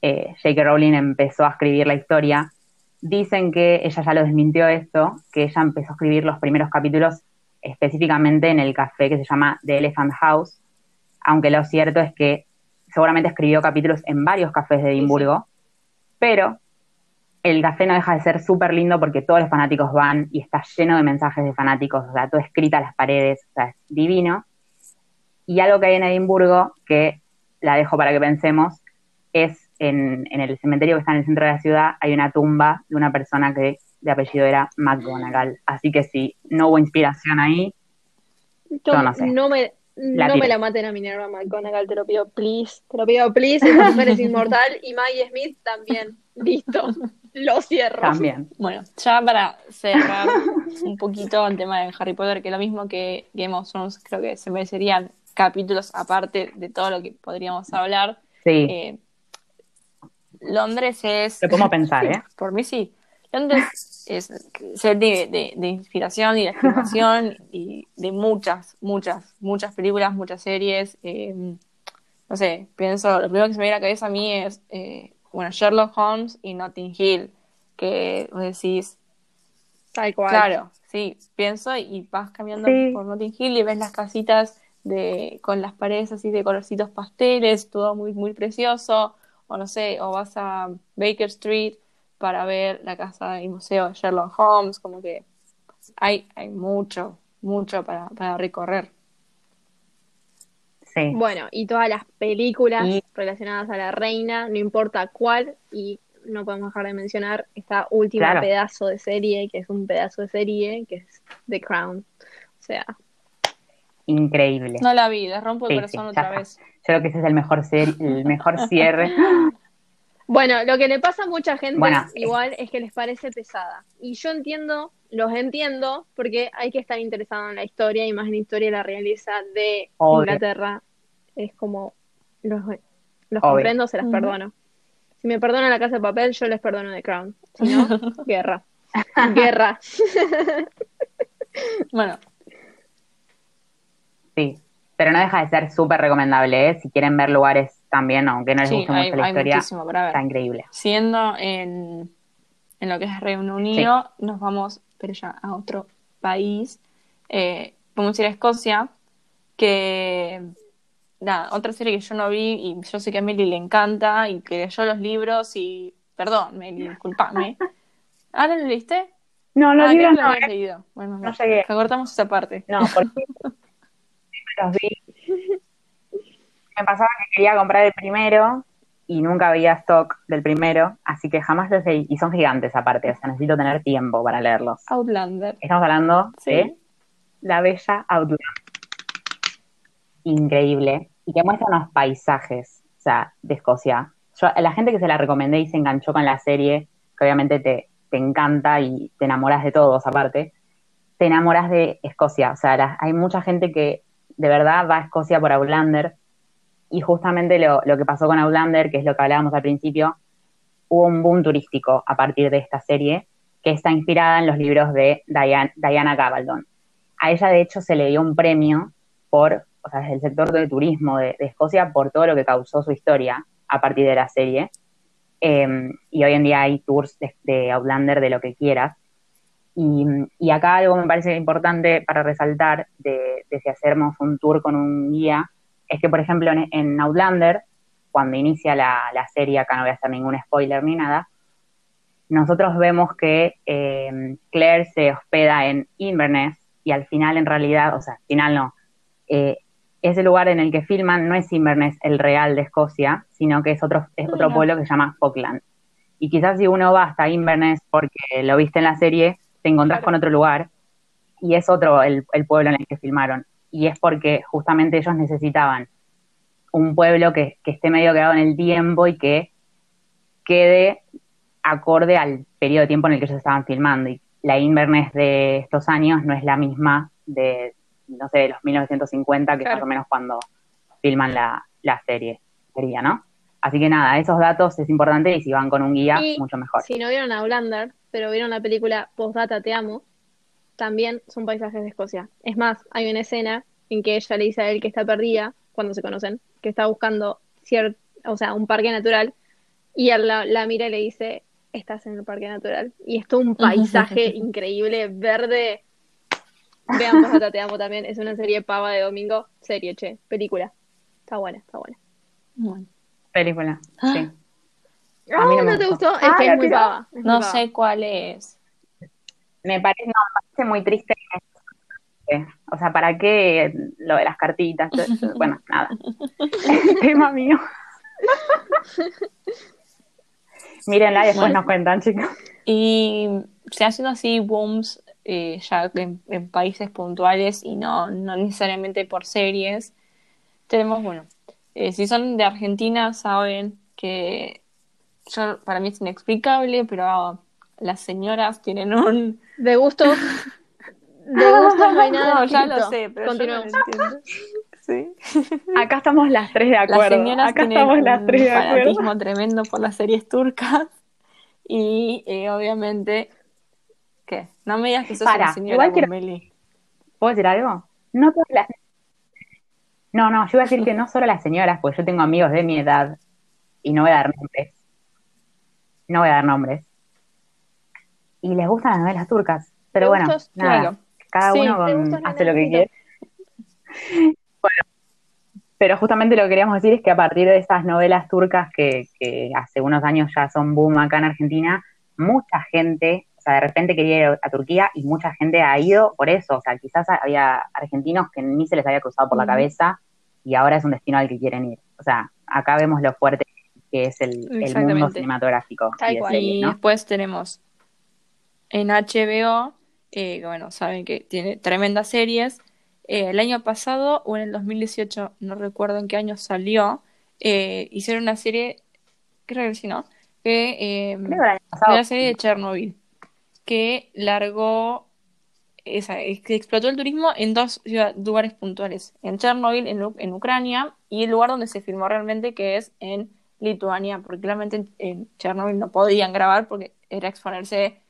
[0.02, 0.64] eh, J.K.
[0.64, 2.52] Rowling empezó a escribir la historia.
[3.00, 7.22] Dicen que ella ya lo desmintió esto, que ella empezó a escribir los primeros capítulos
[7.62, 10.60] específicamente en el café que se llama The Elephant House,
[11.22, 12.46] aunque lo cierto es que
[12.88, 15.46] seguramente escribió capítulos en varios cafés de Edimburgo,
[16.18, 16.58] pero
[17.42, 20.62] el café no deja de ser súper lindo porque todos los fanáticos van y está
[20.76, 23.76] lleno de mensajes de fanáticos, o sea, todo escrito a las paredes, o sea, es
[23.88, 24.44] divino.
[25.46, 27.20] Y algo que hay en Edimburgo, que
[27.60, 28.82] la dejo para que pensemos,
[29.32, 32.30] es en, en el cementerio que está en el centro de la ciudad hay una
[32.30, 35.58] tumba de una persona que de apellido era McGonagall.
[35.66, 37.74] Así que si no hubo inspiración ahí,
[38.84, 39.26] yo no sé.
[39.26, 42.82] No me, La no me la maten a Minerva McGonagall, te lo pido, please.
[42.88, 43.68] Te lo pido, please.
[43.68, 44.78] Esa mujer es inmortal.
[44.82, 46.16] Y Maggie Smith también.
[46.34, 46.88] Listo.
[47.34, 48.00] Lo cierro.
[48.02, 48.48] también.
[48.58, 50.28] Bueno, ya para cerrar
[50.84, 54.20] un poquito el tema de Harry Potter, que lo mismo que Game of Thrones, creo
[54.20, 58.18] que se merecerían capítulos aparte de todo lo que podríamos hablar.
[58.44, 58.98] Sí, Eh,
[60.40, 61.40] Londres es...
[61.42, 62.22] lo podemos pensar, ¿eh?
[62.36, 62.92] Por mí sí.
[63.32, 64.26] Londres es
[64.74, 70.42] ser de, de- de inspiración y de inspiración y de muchas, muchas, muchas películas, muchas
[70.42, 70.98] series.
[71.02, 71.32] eh,
[72.28, 74.60] no sé, pienso, lo primero que se me viene a la cabeza a mí es,
[74.70, 77.30] eh, bueno, Sherlock Holmes y Notting Hill,
[77.76, 78.96] que vos decís,
[79.92, 80.30] Tal cual.
[80.30, 82.92] Claro, sí, pienso y vas caminando Sí.
[82.94, 87.70] por Notting Hill y ves las casitas de con las paredes así de colorcitos pasteles,
[87.70, 89.14] todo muy muy precioso,
[89.48, 91.74] o no sé, o vas a Baker Street
[92.18, 95.24] para ver la casa y museo de Sherlock Holmes, como que
[95.96, 98.92] hay hay mucho, mucho para, para recorrer.
[101.08, 101.12] Sí.
[101.14, 106.44] Bueno, y todas las películas Y- relacionadas a la reina, no importa cuál, y no
[106.44, 108.40] podemos dejar de mencionar esta última Claro.
[108.42, 111.98] pedazo de serie, que es un pedazo de serie, que es The Crown.
[111.98, 112.84] O sea,
[114.06, 114.78] Increíble.
[114.82, 116.38] No la vi, les rompo el Sí, corazón sí, otra está.
[116.38, 116.58] vez.
[116.58, 119.12] Yo creo que ese es el mejor, ser- el mejor cierre.
[120.26, 123.84] Bueno, lo que le pasa a mucha gente Bueno, igual es que les parece pesada.
[124.00, 128.26] Y yo entiendo, los entiendo, porque hay que estar interesado en la historia y más
[128.26, 130.22] en la historia de la realeza de Obvio.
[130.22, 130.82] Inglaterra.
[131.44, 131.94] Es como,
[132.42, 133.52] los, los Obvio.
[133.52, 134.52] comprendo, se las perdono.
[135.20, 137.34] Si me perdonan la casa de papel, yo les perdono The Crown.
[137.54, 137.86] Si no,
[138.26, 138.62] guerra.
[139.34, 139.78] Guerra.
[141.92, 142.16] Bueno,
[144.36, 144.58] Sí.
[144.96, 146.78] Pero no deja de ser súper recomendable, ¿eh?
[146.80, 150.22] Si quieren ver lugares también, aunque no les sí, guste hay, mucho la historia, está
[150.22, 150.64] increíble.
[150.70, 152.10] Siendo en,
[152.80, 155.86] en lo que es Reino Unido, nos vamos, pero ya a otro
[156.20, 156.78] país.
[157.30, 158.88] Eh, vamos a ir a Escocia,
[159.56, 160.42] que,
[161.20, 164.28] nada, otra serie que yo no vi y yo sé que a Meli le encanta
[164.28, 167.56] y que leyó los libros y, perdón, Meli, disculpame.
[168.32, 169.10] ¿Ah, no lo leíste?
[169.54, 170.84] No, los ah, libros no, lo leído.
[170.94, 171.64] Bueno, No no, llegué.
[171.66, 172.64] que cortamos esa parte.
[172.68, 173.24] No, porque
[174.62, 174.88] los vi.
[176.78, 178.64] Me pasaba que quería comprar el primero
[179.06, 182.06] y nunca había stock del primero, así que jamás los leí.
[182.08, 184.80] Y son gigantes aparte, o sea, necesito tener tiempo para leerlos.
[184.86, 185.56] Outlander.
[185.60, 186.52] Estamos hablando Sí.
[186.52, 186.76] de
[187.42, 188.38] La Bella Outlander.
[190.24, 191.10] Increíble.
[191.26, 194.12] Y que muestra unos paisajes, o sea, de Escocia.
[194.42, 197.60] A la gente que se la recomendé y se enganchó con la serie, que obviamente
[197.60, 200.52] te, te encanta y te enamoras de todos aparte,
[201.18, 202.52] te enamoras de Escocia.
[202.52, 204.02] O sea, hay mucha gente que
[204.36, 206.14] de verdad va a Escocia por Outlander.
[206.90, 210.16] Y justamente lo, lo que pasó con Outlander, que es lo que hablábamos al principio,
[210.88, 213.28] hubo un boom turístico a partir de esta serie,
[213.62, 216.66] que está inspirada en los libros de Diana, Diana Gabaldon.
[217.18, 218.92] A ella, de hecho, se le dio un premio
[219.28, 222.44] por, o sea, desde el sector de turismo de, de Escocia, por todo lo que
[222.44, 224.70] causó su historia a partir de la serie.
[225.40, 228.96] Eh, y hoy en día hay tours de, de Outlander de lo que quieras.
[229.74, 230.04] Y,
[230.38, 234.76] y acá algo me parece importante para resaltar de, de si hacemos un tour con
[234.76, 235.50] un guía,
[235.88, 237.62] es que, por ejemplo, en, en Outlander,
[238.10, 241.28] cuando inicia la, la serie, acá no voy a hacer ningún spoiler ni nada,
[242.28, 248.00] nosotros vemos que eh, Claire se hospeda en Inverness y al final, en realidad, o
[248.00, 248.74] sea, al final no,
[249.28, 249.58] eh,
[250.02, 253.72] ese lugar en el que filman no es Inverness, el real de Escocia, sino que
[253.72, 254.54] es otro, es otro Mira.
[254.54, 255.60] pueblo que se llama Falkland.
[256.18, 259.98] Y quizás si uno va hasta Inverness porque lo viste en la serie, te encontrás
[260.00, 260.04] Claro.
[260.06, 260.68] con otro lugar
[261.40, 263.44] y es otro el, el pueblo en el que filmaron.
[263.70, 265.88] Y es porque justamente ellos necesitaban
[266.72, 269.50] un pueblo que, que esté medio quedado en el tiempo y que
[270.44, 271.02] quede
[271.62, 274.10] acorde al periodo de tiempo en el que ellos estaban filmando.
[274.10, 277.74] Y la Inverness de estos años no es la misma de,
[278.18, 280.38] no sé, de los 1950, que es más o menos cuando
[281.02, 282.40] filman la, la serie,
[282.74, 283.24] sería, ¿no?
[283.62, 286.56] Así que nada, esos datos es importante y si van con un guía, Y mucho
[286.56, 286.82] mejor.
[286.82, 290.02] Si no vieron Outlander, pero vieron la película Postdata Te Amo,
[290.76, 292.28] también son paisajes de Escocia.
[292.42, 295.54] Es más, hay una escena en que ella le dice a él que está perdida,
[295.72, 299.34] cuando se conocen, que está buscando cier- o sea, un parque natural,
[299.94, 301.42] y él la, la mira y le dice,
[301.72, 302.92] estás en el parque natural.
[303.06, 305.82] Y es todo un paisaje increíble, verde.
[306.98, 310.72] Vean Postdata Te Amo también, es una serie pava de domingo, serie, che, película.
[311.20, 311.96] Está buena, está buena.
[312.56, 312.86] Bueno,
[313.32, 314.12] Película, Ah.
[314.12, 314.30] sí.
[315.32, 316.10] Ah, A mí no me ¿no te gustó.
[316.10, 316.26] gustó?
[316.26, 317.06] Es Ah, que la es muy pava.
[317.10, 317.52] es muy no pava.
[317.52, 318.58] sé cuál es.
[319.62, 321.14] Me parece, no, me parece muy triste.
[322.72, 324.90] O sea, ¿para qué lo de las cartitas?
[325.36, 325.88] Bueno, nada.
[327.00, 327.58] Tema mío.
[330.86, 331.54] Mírenla y después Bueno.
[331.60, 332.26] nos cuentan, chicos.
[332.64, 333.28] Y
[333.70, 339.24] se hacen así booms eh, ya en, en países puntuales y no, no necesariamente por
[339.26, 339.94] series.
[340.68, 341.26] Tenemos, bueno,
[341.74, 344.62] eh, si son de Argentina saben que
[345.26, 347.42] yo, para mí es inexplicable, pero
[347.78, 349.40] las señoras tienen un...
[349.56, 350.04] De gusto.
[351.26, 352.34] De gusto no hay nada.
[352.40, 354.20] No, ya lo sé, pero yo no lo entiendo.
[354.80, 355.14] Sí.
[355.74, 357.16] Acá estamos las tres de Las acuerdo.
[357.16, 358.94] señoras Acá tienen estamos las un tres de acuerdo.
[358.94, 360.88] fanatismo tremendo por las series turcas
[361.68, 363.30] y eh, obviamente,
[364.30, 364.48] ¿qué?
[364.64, 366.40] No me digas que sos Para, una señora igual quiero-.
[367.18, 367.84] ¿Puedo decir algo?
[368.12, 368.66] No todas las...
[370.12, 372.50] No, no, yo iba a decir que no solo las señoras, porque yo tengo amigos
[372.52, 373.18] de mi edad
[373.82, 374.74] y no voy a dar nombres.
[376.08, 376.84] No voy a dar nombres.
[378.40, 379.72] Y les gustan las novelas turcas.
[379.92, 380.96] Pero bueno, gustos, nada, claro.
[381.30, 382.90] cada Sí, uno con- hace lo que quiere.
[384.62, 384.82] Bueno,
[385.78, 389.08] pero justamente lo que queríamos decir es que a partir de esas novelas turcas que,
[389.18, 391.82] que hace unos años ya son boom acá en Argentina,
[392.18, 396.14] mucha gente, o sea, de repente quería ir a Turquía y mucha gente ha ido
[396.14, 396.58] por eso.
[396.58, 399.98] O sea, quizás había argentinos que ni se les había cruzado por la cabeza
[400.44, 401.78] y ahora es un destino al que quieren ir.
[401.98, 403.46] O sea, acá vemos lo fuerte
[403.90, 405.90] que es el, el mundo cinematográfico.
[405.98, 407.62] Tal y después tenemos
[408.68, 409.72] en HBO,
[410.12, 412.58] eh, que bueno, saben que tiene tremendas series.
[413.08, 417.02] Eh, el año pasado o en el 2018, no recuerdo en qué año salió,
[417.40, 418.76] eh, hicieron una serie,
[419.46, 420.04] creo que sí, ¿no?
[420.44, 421.96] Que eh, Creo que el año de pasado.
[421.96, 422.99] la serie de Chernobyl,
[423.64, 425.08] que largó,
[425.84, 430.94] esa, es que explotó el turismo en dos ciudad- lugares puntuales, en Chernobyl, en, Ucrania,
[431.08, 433.30] y el lugar donde se filmó realmente, que es en
[433.60, 438.00] Lituania, porque claramente en, en Chernobyl no podían grabar porque era exponerse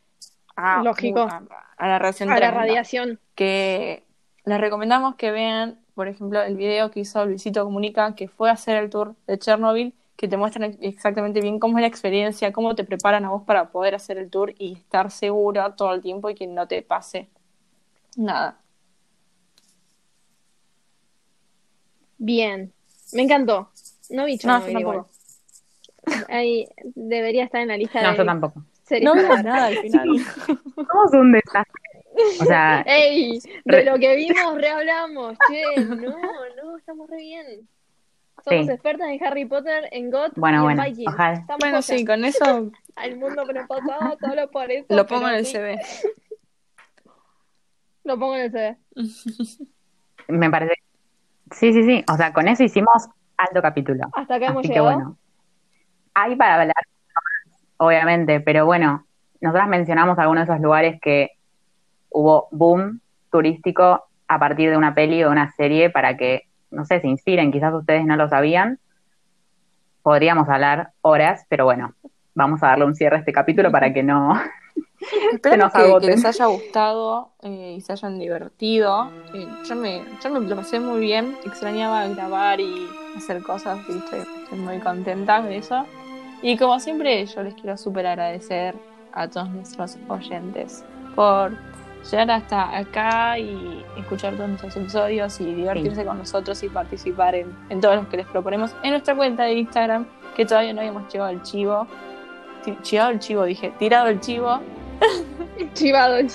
[0.56, 1.20] a, Lógico.
[1.20, 1.42] a,
[1.76, 3.20] a la radiación A la radiación.
[3.34, 4.04] Que
[4.44, 8.52] les recomendamos que vean, por ejemplo, el video que hizo Luisito Comunica, que fue a
[8.52, 12.74] hacer el tour de Chernobyl, que te muestran exactamente bien cómo es la experiencia, cómo
[12.74, 16.28] te preparan a vos para poder hacer el tour y estar seguro todo el tiempo
[16.28, 17.30] y que no te pase
[18.18, 18.60] nada.
[22.18, 22.70] Bien.
[23.14, 23.70] Me encantó.
[24.10, 25.08] No vi No.
[26.28, 28.62] Ahí debería estar en la lista No, de yo tampoco.
[28.82, 30.06] series No vimos nada al final.
[30.46, 32.04] Somos un desastre.
[32.42, 33.40] O sea, ¡Ey!
[33.64, 35.38] Re- De lo que vimos, rehablamos.
[35.48, 36.18] Che, no,
[36.62, 37.66] no, estamos re bien.
[38.44, 38.72] Somos Sí.
[38.72, 41.08] expertas en Harry Potter, en GOT Bueno, y en bueno, Vikings.
[41.14, 41.32] ojalá.
[41.38, 44.86] Estamos Bueno, sí, con eso Al mundo que nos pasaba, solo por eso.
[44.94, 45.78] lo pongo en el sí, CV.
[48.04, 48.76] Lo pongo en el CV.
[50.28, 50.74] me parece.
[51.52, 52.04] Sí, sí, sí.
[52.10, 54.04] O sea, con eso hicimos alto capítulo.
[54.12, 54.96] Hasta acá hemos Así que llegado.
[54.96, 55.16] bueno.
[56.14, 56.74] Hay para hablar,
[57.76, 59.06] obviamente, pero bueno,
[59.40, 61.30] nosotras mencionamos algunos de esos lugares que
[62.10, 67.00] hubo boom turístico a partir de una peli o una serie para que, no sé,
[67.00, 67.52] se inspiren.
[67.52, 68.78] Quizás ustedes no lo sabían.
[70.02, 71.94] Podríamos hablar horas, pero bueno,
[72.34, 74.40] vamos a darle un cierre a este capítulo para que no.
[75.32, 79.10] Esperemos nos que, que les haya gustado eh, y se hayan divertido.
[79.34, 81.36] Eh, yo, me, yo me lo pasé muy bien.
[81.44, 85.86] Extrañaba grabar y hacer cosas y estoy, estoy muy contenta de eso.
[86.42, 88.74] Y como siempre, yo les quiero súper agradecer
[89.12, 91.52] a todos nuestros oyentes por
[92.10, 97.56] llegar hasta acá y escuchar todos nuestros episodios y divertirse con nosotros y participar en,
[97.68, 101.12] en todos los que les proponemos en nuestra cuenta de Instagram, que todavía no habíamos
[101.12, 101.86] llegado al chivo.
[102.82, 104.60] Chivado el chivo, dije, tirado el chivo.
[105.74, 106.16] Chivado.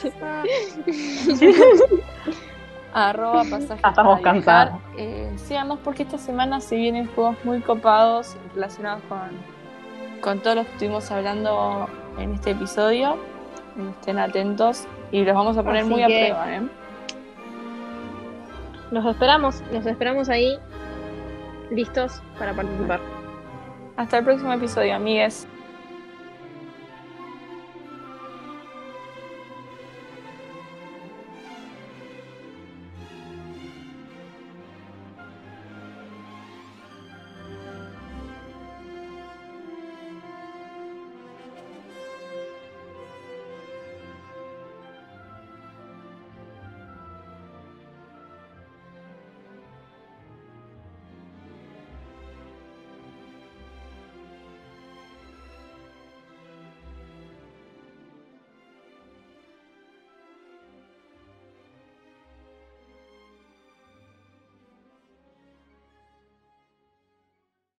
[2.95, 4.69] arroba pasaje Ya estamos para viajar.
[4.69, 4.81] cansados.
[4.97, 9.19] Eh, síganos porque esta semana se vienen juegos muy copados relacionados con,
[10.21, 11.87] con todos los que estuvimos hablando
[12.17, 13.17] en este episodio.
[13.99, 16.55] Estén atentos y los vamos a poner Así muy a prueba.
[16.55, 16.61] ¿eh?
[18.91, 20.57] Los esperamos, los esperamos ahí
[21.71, 22.99] listos para participar.
[23.97, 25.47] Hasta el próximo episodio, amigues.